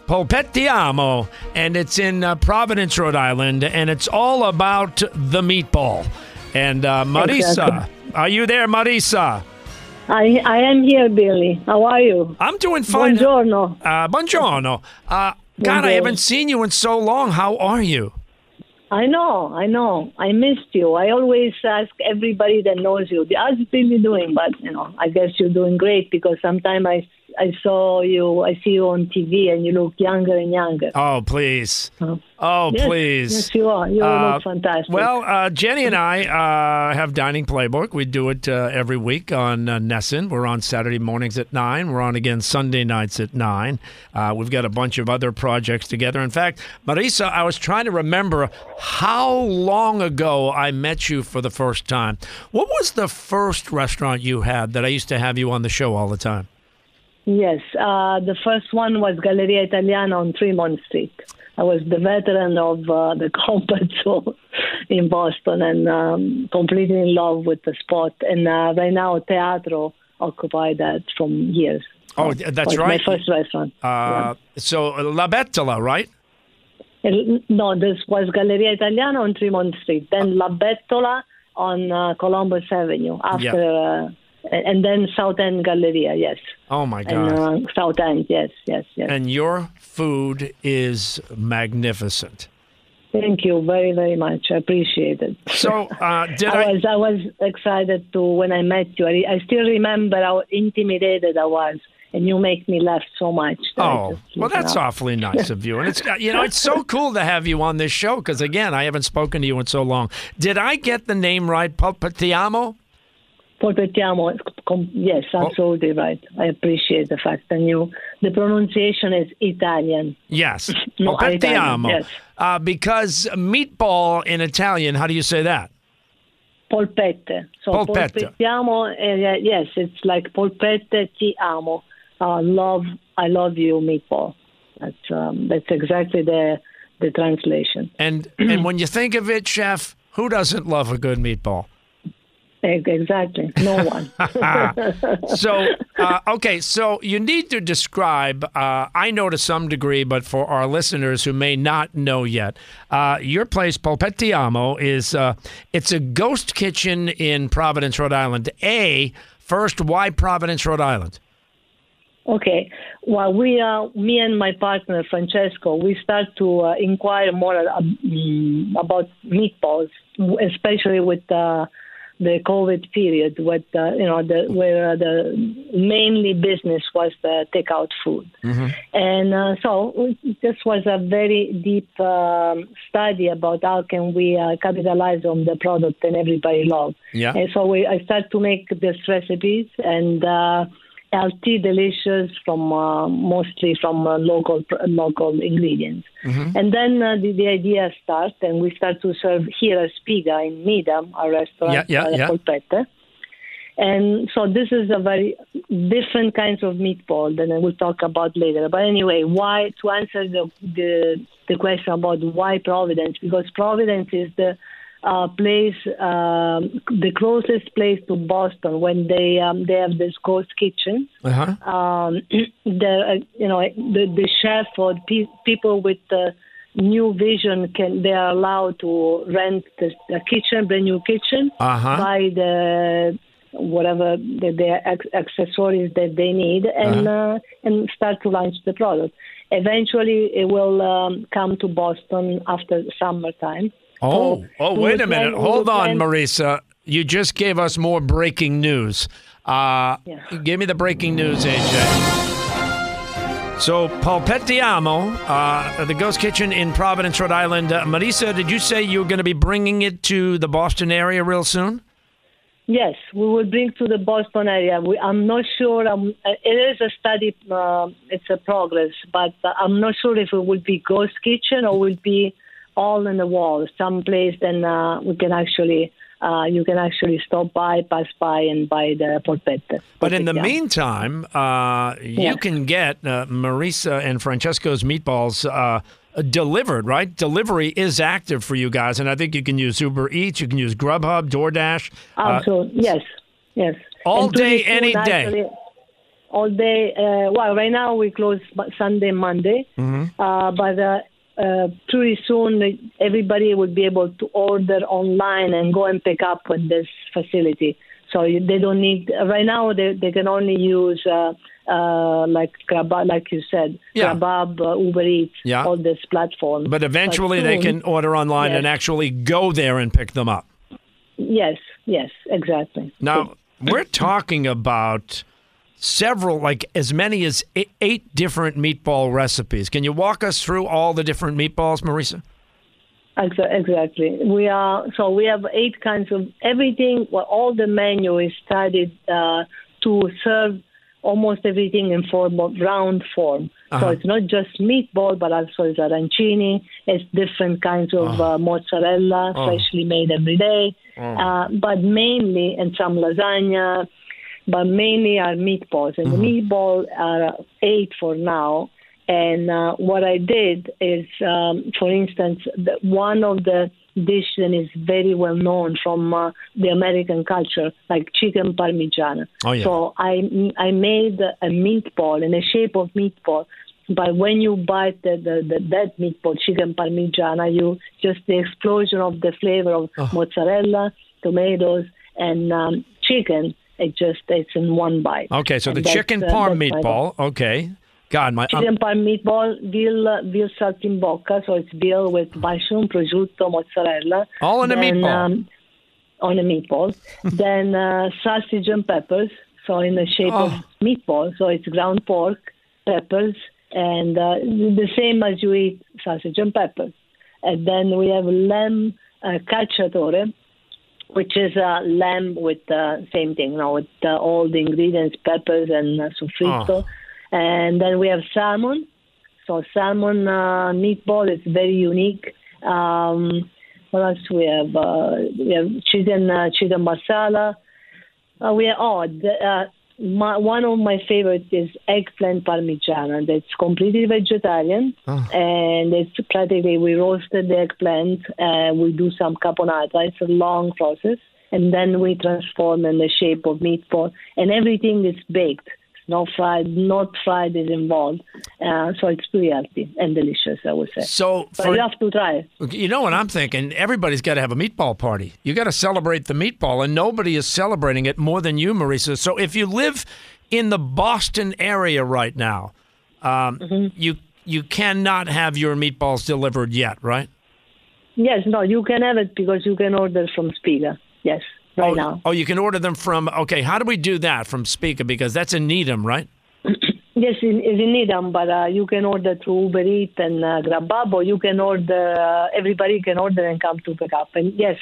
[0.07, 6.07] Polpettiamo, and it's in uh, Providence, Rhode Island, and it's all about the meatball.
[6.55, 9.43] And uh, Marisa, Are you there, Marisa?
[10.09, 11.63] I, I am here, Billy.
[11.65, 12.37] How are you?
[12.39, 13.17] I'm doing fine.
[13.17, 13.79] Buongiorno.
[13.81, 14.83] Uh, buongiorno.
[15.09, 17.31] Uh, God, I haven't seen you in so long.
[17.31, 18.13] How are you?
[18.91, 20.13] I know, I know.
[20.19, 20.93] I missed you.
[20.93, 24.35] I always ask everybody that knows you, how's Billy doing?
[24.35, 28.55] But, you know, I guess you're doing great because sometimes I, I saw you, I
[28.63, 30.91] see you on TV and you look younger and younger.
[30.95, 31.91] Oh, please.
[32.01, 33.33] Oh, Yes, please.
[33.35, 33.89] Yes, you are.
[33.89, 34.93] You Uh, look fantastic.
[34.93, 37.95] Well, uh, Jenny and I uh, have Dining Playbook.
[37.95, 40.29] We do it uh, every week on uh, NESN.
[40.29, 41.91] We're on Saturday mornings at 9.
[41.93, 43.79] We're on again Sunday nights at 9.
[44.13, 46.21] Uh, we've got a bunch of other projects together.
[46.21, 51.41] In fact, Marisa, I was trying to remember how long ago I met you for
[51.41, 52.19] the first time.
[52.51, 55.69] What was the first restaurant you had that I used to have you on the
[55.69, 56.49] show all the time?
[57.25, 61.13] Yes, uh, the first one was Galleria Italiana on Tremont Street.
[61.57, 64.35] I was the veteran of uh, the combat zone
[64.89, 68.15] in Boston and um, completely in love with the spot.
[68.23, 71.85] And uh, right now, Teatro occupied that from years.
[72.17, 73.01] Oh, that's right.
[73.01, 73.73] My first restaurant.
[73.83, 76.09] Uh, So, La Bettola, right?
[77.49, 80.09] No, this was Galleria Italiana on Tremont Street.
[80.11, 81.23] Then La Bettola
[81.57, 83.19] on uh, Columbus Avenue.
[83.23, 84.09] After, uh,
[84.51, 86.15] and then South End Galleria.
[86.15, 86.39] Yes.
[86.71, 87.65] Oh, my And God.
[87.65, 88.27] uh, South End.
[88.29, 89.09] Yes, yes, yes.
[89.11, 92.49] and your food is magnificent.
[93.13, 94.47] Thank you very, very much.
[94.51, 95.37] I appreciate it.
[95.51, 99.07] So, uh, did I, I- was I was excited to when I met you.
[99.07, 101.77] I, I still remember how intimidated I was,
[102.15, 103.59] and you make me laugh so much.
[103.77, 104.81] that Oh, just, well, that's know.
[104.81, 105.79] awfully nice of you.
[105.79, 108.73] And it's you know it's so cool to have you on this show because again
[108.73, 110.11] I haven't spoken to you in so long.
[110.39, 111.77] Did I get the name right?
[111.77, 112.77] Palpatiamo?
[113.63, 114.33] Polpettiamo,
[114.93, 115.47] yes, Oh.
[115.47, 116.19] absolutely right.
[116.37, 120.17] I appreciate the fact, and you, the pronunciation is Italian.
[120.29, 121.89] Yes, No, Palpatiamo.
[121.89, 122.07] Yes.
[122.37, 125.71] Uh, because meatball in Italian, how do you say that?
[126.73, 127.49] Polpette.
[127.65, 128.15] So Polpette.
[128.39, 131.85] polpettiamo, uh, yes, it's like polpette ti amo.
[132.21, 132.85] Uh, love,
[133.19, 134.35] I love you, meatball.
[134.81, 136.59] That's um, that's exactly the
[137.01, 137.91] the translation.
[137.99, 141.67] And and when you think of it, chef, who doesn't love a good meatball?
[142.63, 144.13] Ex- Exactly, no one.
[145.27, 145.67] so
[145.99, 150.47] uh, okay so you need to describe uh, i know to some degree but for
[150.47, 152.57] our listeners who may not know yet
[152.91, 155.35] uh, your place polpettiamo is uh,
[155.73, 161.19] it's a ghost kitchen in providence rhode island a first why providence rhode island
[162.25, 162.71] Okay.
[163.05, 167.81] Well, we uh, me and my partner Francesco, we start to uh, inquire more uh,
[167.81, 169.91] mm, about meatballs,
[170.41, 171.67] especially with uh,
[172.23, 175.35] the COVID period, with uh, you know the where the
[175.73, 178.31] mainly business was the takeout food,
[178.93, 184.57] and uh, so this was a very deep um, study about how can we uh,
[184.63, 186.95] capitalize on the product and everybody love.
[187.13, 187.33] Yeah.
[187.35, 190.67] And so we, I started to make these recipes and uh,
[191.13, 196.07] healthy, delicious from uh, mostly from uh, local local ingredients.
[196.25, 196.57] Mm-hmm.
[196.57, 200.47] And then uh, the, the idea starts, and we start to serve here at Spiga
[200.47, 202.85] in Needham, our restaurant, Yeah, yeah, uh, yeah.
[203.79, 205.35] And so this is a very
[205.69, 208.69] different kinds of meatball that I will talk about later.
[208.69, 213.17] But anyway, why to answer the the, the question about why Providence?
[213.21, 214.59] Because Providence is the
[215.05, 220.51] uh, place, um, the closest place to Boston when they um, they have this ghost
[220.57, 221.09] kitchen.
[221.25, 222.23] uh-huh Um,
[222.65, 226.35] the uh, you know the the chef or pe- people with the
[226.75, 231.97] new vision can they are allowed to rent the, the kitchen, brand new kitchen, Uh-huh.
[231.97, 233.19] buy the
[233.53, 234.71] whatever the, the
[235.15, 239.15] accessories that they need, and uh and start to launch the product.
[239.51, 243.71] Eventually, it will um, come to Boston after summertime.
[244.03, 248.61] Oh oh wait a minute hold on plan- marisa you just gave us more breaking
[248.61, 249.09] news
[249.47, 249.97] uh,
[250.45, 252.23] give me the breaking news aj
[253.59, 257.71] So, Palpettiamo, uh, the Ghost Kitchen in Providence, Rhode Island.
[257.71, 260.91] Uh, Marisa, did you say you were going to be bringing it to the Boston
[260.91, 261.81] area real soon?
[262.67, 264.81] Yes, we will bring to the Boston area.
[264.81, 265.87] We, I'm not sure.
[265.87, 267.37] Um, it is a study.
[267.49, 271.65] Uh, it's a progress, but uh, I'm not sure if it will be ghost kitchen
[271.65, 272.35] or will be
[272.77, 277.21] all in the wall, Some place Then uh, we can actually, uh, you can actually
[277.27, 279.81] stop by, pass by, and buy the polpette.
[280.01, 280.43] But in the Yeah.
[280.43, 282.35] meantime, uh, you Yeah.
[282.37, 285.81] can get uh, Marisa and Francesco's meatballs uh,
[286.31, 287.15] delivered, right?
[287.17, 290.49] Delivery is active for you guys, and I think you can use Uber Eats, you
[290.49, 291.91] can use Grubhub, DoorDash.
[292.17, 292.83] uh, Absolutely.
[292.83, 293.03] yes,
[293.55, 293.75] yes.
[294.05, 294.99] all day, any day.
[295.25, 295.45] actually,
[296.31, 296.93] all day.
[296.97, 298.41] Uh, well, right now we close
[298.79, 299.67] Sunday, Monday.
[299.79, 300.21] Mm-hmm.
[300.21, 300.99] Uh, but uh,
[301.39, 306.43] uh, pretty soon, everybody will be able to order online and go and pick up
[306.51, 307.77] at this facility.
[308.13, 309.73] So they don't need right now.
[309.73, 311.33] They they can only use uh,
[311.67, 314.15] uh, like Grab, like you said, Yeah.
[314.15, 315.65] Grabhub, uh, Uber Eats, Yeah.
[315.65, 316.65] all this platform.
[316.69, 318.59] But eventually they soon- can order online Yes.
[318.59, 320.45] and actually go there and pick them up.
[321.17, 321.57] Yes,
[321.87, 322.93] yes, exactly.
[323.01, 325.23] Now, we're talking about
[325.83, 327.43] several, like as many as
[327.81, 329.69] eight, different meatball recipes.
[329.69, 332.23] Can you walk us through all the different meatballs, Marisa?
[333.17, 334.19] Exactly.
[334.25, 337.07] We are so we have eight kinds of everything.
[337.11, 339.45] Well, all the menu is studied uh,
[339.83, 340.61] to serve
[341.03, 343.51] almost everything in form of round form.
[343.71, 343.89] So Uh-huh.
[343.89, 346.63] it's not just meatball, but also it's arancini.
[346.87, 349.47] It's different kinds of uh, mozzarella, Oh.
[349.47, 350.75] freshly made every day.
[350.97, 351.03] Oh.
[351.03, 353.89] Uh, but mainly, and some lasagna,
[354.47, 355.99] but mainly are meatballs.
[355.99, 358.71] And the meatball are eight for now.
[359.09, 364.55] And uh, what I did is, um, for instance, the, one of the dishes that
[364.55, 369.27] is very well known from uh, the American culture, like chicken parmigiana.
[369.45, 369.65] Oh, yeah.
[369.65, 370.23] So I
[370.57, 373.47] I made a meatball in the shape of meatball.
[373.89, 379.01] But when you bite the, the, the that meatball, chicken parmigiana, you just the explosion
[379.01, 381.87] of the flavor of mozzarella, tomatoes,
[382.17, 383.55] and um, chicken.
[383.79, 385.29] It just it's in one bite.
[385.31, 387.19] Okay, so And the chicken uh, parm my- meatball.
[387.19, 387.71] Okay.
[388.11, 388.47] God, my.
[388.47, 394.27] Chicken parm meatball, veal, uh, veal saltimbocca, so it's veal with mushroom, prosciutto, mozzarella.
[394.43, 395.07] All in a meatball.
[395.25, 395.49] Um,
[396.21, 396.95] on a meatball.
[397.25, 399.31] then uh, sausage and peppers,
[399.67, 400.63] so in the shape of Oh.
[400.85, 401.37] meatball.
[401.39, 402.53] So it's ground pork,
[402.87, 403.35] peppers,
[403.73, 404.35] and uh,
[404.81, 406.93] the same as you eat sausage and peppers.
[407.43, 410.33] And then we have lamb uh, cacciatore,
[411.13, 415.17] which is uh, lamb with uh, same thing, you know, with uh, all the ingredients,
[415.25, 416.85] peppers and uh, soffritto.
[417.31, 418.87] And then we have salmon.
[419.47, 422.35] So salmon uh, meatball is very unique.
[422.63, 423.51] Um,
[423.91, 424.75] what else we have?
[424.75, 427.55] Uh, we have chicken uh, chicken masala.
[428.41, 429.65] Uh, we are oh, the, uh,
[429.99, 433.27] my, one of my favorites is eggplant parmigiana.
[433.27, 438.21] That's completely vegetarian, and it's practically we roasted the eggplant.
[438.39, 440.09] Uh, we do some caponata.
[440.09, 441.19] It's a long process,
[441.51, 445.69] and then we transform in the shape of meatball, and everything is baked.
[446.09, 448.23] No fried, not fried is involved,
[448.61, 450.59] uh, so it's pretty healthy and delicious.
[450.69, 451.03] I would say.
[451.03, 452.47] So but for- you have to try.
[452.71, 453.73] You know what I'm thinking?
[453.73, 455.35] Everybody's got to have a meatball party.
[455.45, 459.17] You got to celebrate the meatball, and nobody is celebrating it more than you, Marisa.
[459.17, 460.05] So if you live
[460.51, 462.73] in the Boston area right now,
[463.23, 463.87] um, Mm-hmm.
[464.01, 467.29] you you cannot have your meatballs delivered yet, right?
[468.17, 470.99] Yes, no, you can have it because you can order from Spiga.
[471.23, 471.41] Yes,
[471.77, 472.21] right oh, now.
[472.25, 473.29] Oh, you can order them from.
[473.29, 475.07] Okay, how do we do that from Spiga?
[475.07, 476.29] Because that's in Needham, right?
[477.15, 480.63] Yes, in, it's in Needham, but uh, you can order through Uber Eats and uh,
[480.63, 482.15] Grabhub, or you can order.
[482.19, 484.31] Uh, everybody can order and come to pick up.
[484.35, 484.79] And yes,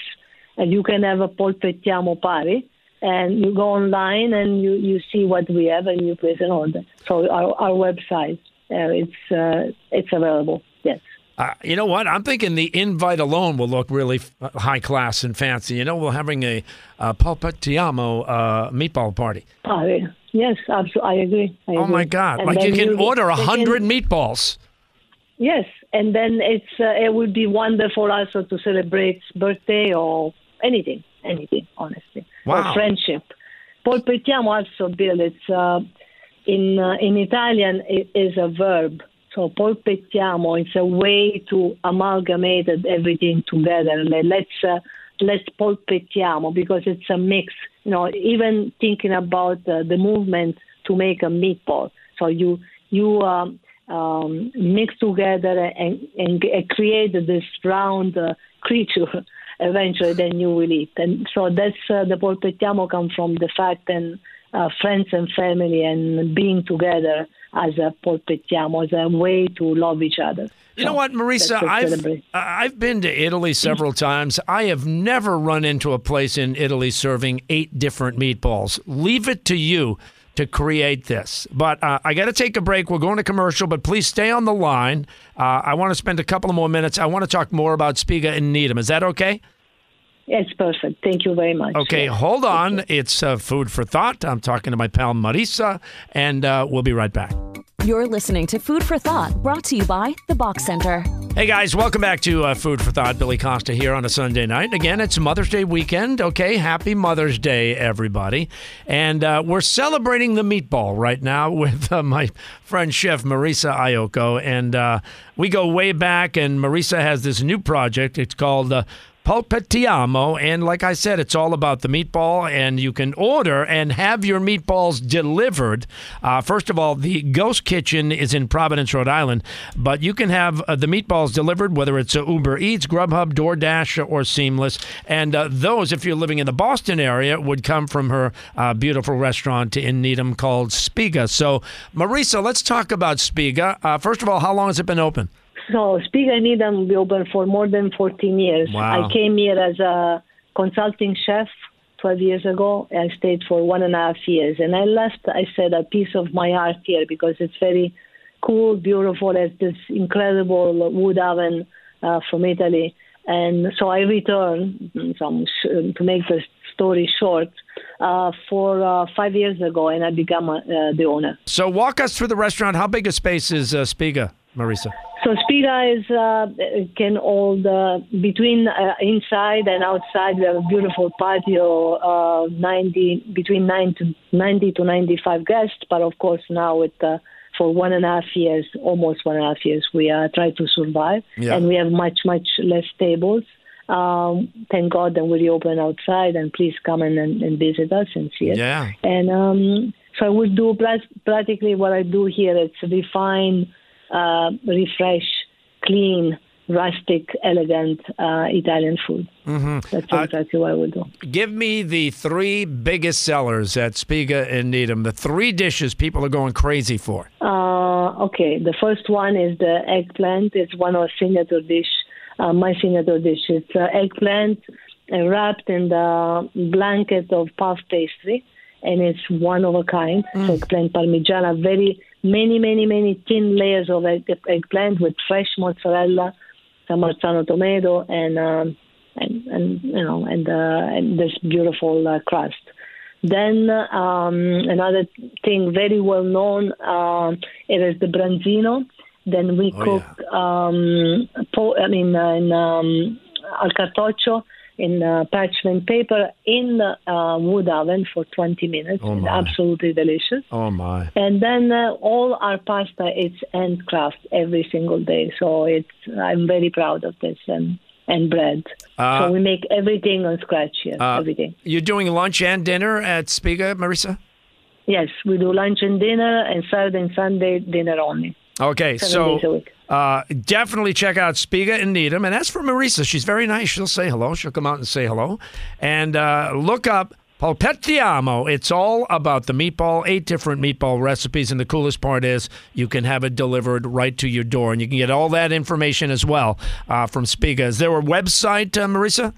[0.56, 2.70] and you can have a polpettiamo party,
[3.02, 6.50] and you go online and you you see what we have and you place an
[6.50, 6.82] order.
[7.06, 8.38] So our our website,
[8.70, 10.62] uh, it's uh, it's available.
[10.82, 11.00] Yes.
[11.40, 12.06] Uh, you know what?
[12.06, 15.74] I'm thinking the invite alone will look really f- high class and fancy.
[15.76, 16.62] You know, we're having a
[16.98, 19.46] uh, Palpatiamo uh, meatball party.
[19.64, 20.06] Party.
[20.32, 21.02] Yes, absolutely.
[21.02, 21.58] I agree.
[21.66, 22.04] I Oh my.
[22.04, 22.40] God!
[22.40, 24.58] And like you can order a hundred meatballs.
[25.38, 25.64] Yes,
[25.94, 31.66] and then it's uh, it would be wonderful also to celebrate birthday or anything, anything,
[31.78, 32.70] honestly, Wow.
[32.70, 33.22] or friendship.
[33.86, 35.18] Polpettiamo also, Bill.
[35.20, 35.80] It's uh,
[36.46, 39.02] in uh, in Italian it is a verb.
[39.34, 44.04] So polpettiamo is a way to amalgamate everything together.
[44.04, 44.80] Let's uh,
[45.20, 47.54] let's polpettiamo because it's a mix.
[47.84, 50.56] You know, even thinking about uh, the movement
[50.86, 51.90] to make a meatball.
[52.18, 52.58] So you
[52.90, 59.06] you um, um, mix together and, and, create this round uh, creature.
[59.62, 60.92] Eventually, then you will eat.
[60.96, 64.18] And so that's uh, the polpettiamo comes from the fact and
[64.54, 70.02] uh, friends and family and being together as a polpettiamo as a way to love
[70.02, 70.48] each other.
[70.76, 71.62] You know what, Marisa?
[71.62, 72.22] I've.
[72.32, 74.40] I've been to Italy several times.
[74.48, 78.80] I have never run into a place in Italy serving eight different meatballs.
[78.86, 79.98] Leave it to you
[80.36, 81.46] to create this.
[81.52, 82.88] But uh, I got to take a break.
[82.88, 85.06] We're going to commercial, but please stay on the line.
[85.36, 86.98] Uh, I want to spend a couple of more minutes.
[86.98, 88.78] I want to talk more about Spiga and Needham.
[88.78, 89.42] Is that okay?
[90.32, 91.02] It's perfect.
[91.02, 91.74] Thank you very much.
[91.74, 92.84] Okay, hold on.
[92.86, 94.24] It's uh, food for thought.
[94.24, 95.80] I'm talking to my pal Marisa,
[96.12, 97.32] and uh, we'll be right back.
[97.84, 101.02] You're listening to Food for Thought, brought to you by The Boch Center.
[101.34, 103.18] Hey guys, welcome back to uh, Food for Thought.
[103.18, 104.74] Billy Costa here on a Sunday night.
[104.74, 106.20] Again, it's Mother's Day weekend.
[106.20, 108.50] Okay, happy Mother's Day, everybody.
[108.86, 112.28] And uh, we're celebrating the meatball right now with uh, my
[112.62, 114.40] friend chef Marisa Iocco.
[114.42, 115.00] And uh,
[115.36, 118.18] we go way back, and Marisa has this new project.
[118.18, 118.84] It's called uh,
[119.30, 120.42] Polpettiamo.
[120.42, 124.24] And like I said, it's all about the meatball, and you can order and have
[124.24, 125.86] your meatballs delivered.
[126.20, 129.44] Uh, first of all, the Ghost Kitchen is in Providence, Rhode Island,
[129.76, 134.04] but you can have uh, the meatballs delivered, whether it's uh, Uber Eats, Grubhub, DoorDash,
[134.10, 134.80] or Seamless.
[135.06, 138.74] And uh, those, if you're living in the Boston area, would come from her uh,
[138.74, 141.30] beautiful restaurant in Needham called Spiga.
[141.30, 141.62] So,
[141.94, 143.78] Marisa, let's talk about Spiga.
[143.84, 145.28] Uh, first of all, how long has it been open?
[145.72, 148.70] So Spiga Needham be open for more than 14 years.
[148.72, 149.08] Wow.
[149.08, 150.22] I came here as a
[150.56, 151.48] consulting chef
[152.00, 152.88] 12 years ago.
[152.90, 154.56] I stayed for one and a half years.
[154.58, 157.94] And I left, I said, a piece of my heart here because it's very
[158.42, 159.34] cool, beautiful.
[159.36, 161.66] It's this incredible wood oven
[162.02, 162.94] uh, from Italy.
[163.26, 166.40] And so I returned, some sh- to make the
[166.74, 167.48] story short,
[168.00, 170.60] uh, for uh, five years ago, and I became uh,
[170.96, 171.38] the owner.
[171.44, 172.76] So, walk us through the restaurant.
[172.76, 174.90] How big a space is uh, Spiga, Marisa?
[175.24, 176.46] So Spiga is uh,
[176.96, 180.38] can hold uh, between uh, inside and outside.
[180.38, 185.84] We have a beautiful patio, uh, 90 between 9 to 90 to 95 guests.
[185.90, 187.18] But of course now with uh,
[187.58, 190.50] for one and a half years, almost one and a half years, we uh, try
[190.52, 191.56] to survive, Yeah.
[191.56, 193.44] and we have much much less tables.
[193.90, 198.30] Um, thank God that we reopen outside, and please come and, and, visit us and
[198.38, 198.56] see it.
[198.56, 198.92] Yeah.
[199.02, 202.56] And um, so I would do plas- practically what I do here.
[202.56, 203.74] It's refine,
[204.10, 205.28] uh, refresh,
[205.84, 206.38] clean,
[206.70, 209.28] rustic, elegant uh, Italian food.
[209.46, 209.80] Mm-hmm.
[209.90, 211.04] That's exactly what I would do.
[211.30, 215.02] Give me the three biggest sellers at Spiga and Needham.
[215.02, 217.30] The three dishes people are going crazy for.
[217.40, 220.54] Uh, okay, the first one is the eggplant.
[220.54, 221.90] It's one of our signature dish.
[222.38, 223.40] Uh, my signature dish.
[223.48, 224.60] It's uh, eggplant
[225.12, 228.44] uh, wrapped in the blanket of puff pastry,
[228.82, 230.24] and it's one of a kind.
[230.34, 236.34] So eggplant parmigiana, very many, many, many thin layers of egg, eggplant with fresh mozzarella,
[236.88, 238.76] San Marzano tomato, and um,
[239.16, 242.54] and and you know and uh, and this beautiful uh, crust.
[243.22, 244.34] Then um,
[244.68, 245.04] another
[245.44, 248.86] thing very well known um, it is the branzino.
[249.26, 253.20] Then we Oh, cook um, po- I mean uh, in um,
[253.62, 254.42] al cartoccio
[254.80, 259.02] in uh, parchment paper in the uh, wood oven for 20 minutes.
[259.04, 260.44] Oh, it's absolutely delicious.
[260.50, 261.10] Oh my!
[261.14, 265.32] And then uh, all our pasta it's handcraft every single day.
[265.38, 267.78] So it's I'm very proud of this and
[268.08, 268.64] and bread.
[268.98, 270.96] Uh, so we make everything on scratch here.
[271.00, 271.54] Uh, everything.
[271.62, 274.18] You're doing lunch and dinner at Spiga, Marisa?
[274.86, 278.36] Yes, we do lunch and dinner, and Saturday and Sunday dinner only.
[278.60, 279.72] Okay, Seven days a so week.
[279.90, 282.24] Uh, definitely check out Spiga and Needham.
[282.24, 283.68] And as for Marisa, she's very nice.
[283.68, 284.34] She'll say hello.
[284.34, 285.40] She'll come out and say hello.
[285.80, 288.48] And uh, look up Polpettiamo.
[288.48, 291.50] It's all about the meatball, eight different meatball recipes.
[291.50, 294.72] And the coolest part is you can have it delivered right to your door.
[294.72, 296.56] And you can get all that information as well
[296.88, 297.60] uh, from Spiga.
[297.60, 299.34] Is there a website, uh, Marisa?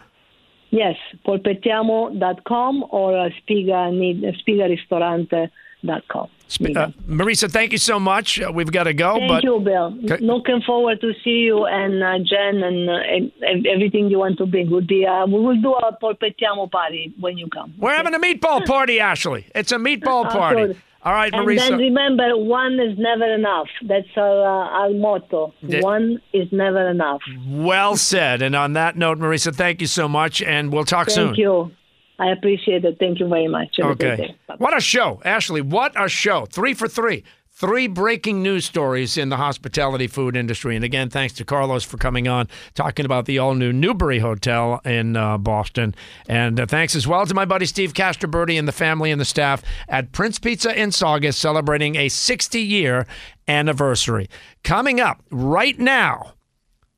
[0.68, 0.96] Yes,
[1.26, 5.50] polpettiamo.com or uh, spiga, need, spigaristorante.com.
[5.84, 8.38] Sp- uh, Marisa, thank you so much.
[8.40, 9.14] Uh, we've got to go.
[9.14, 9.98] Thank but you, Bill.
[10.04, 10.18] Okay.
[10.24, 14.36] Looking forward to see you and uh, Jen and, uh, and, and everything you want
[14.38, 14.70] to bring.
[14.70, 17.74] Would be uh, we will do a polpettiamo party when you come.
[17.78, 19.46] We're having a meatball party, Ashley.
[19.54, 20.78] It's a meatball Ah, party.
[21.04, 21.70] All right, And Marisa.
[21.70, 23.66] then remember, one is never enough.
[23.84, 25.52] That's our, uh, our motto.
[25.60, 25.80] Yeah.
[25.80, 27.22] One is never enough.
[27.48, 28.40] Well said.
[28.40, 31.26] And on that note, Marisa, thank you so much, and we'll talk Thank soon.
[31.28, 31.72] Thank you.
[32.18, 32.98] I appreciate it.
[32.98, 33.76] Thank you very much.
[33.78, 34.36] Have Okay.
[34.58, 35.60] What a show, Ashley.
[35.60, 36.46] What a show.
[36.46, 37.24] Three for three.
[37.54, 40.74] Three breaking news stories in the hospitality food industry.
[40.74, 44.80] And again, thanks to Carlos for coming on, talking about the all new Newbury Hotel
[44.84, 45.94] in uh, Boston.
[46.26, 49.26] And uh, thanks as well to my buddy Steve Castraberti and the family and the
[49.26, 53.06] staff at Prince Pizza in Saugus, celebrating a 60 year
[53.46, 54.28] anniversary.
[54.64, 56.32] Coming up right now,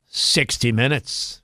[0.07, 1.43] 60 Minutes.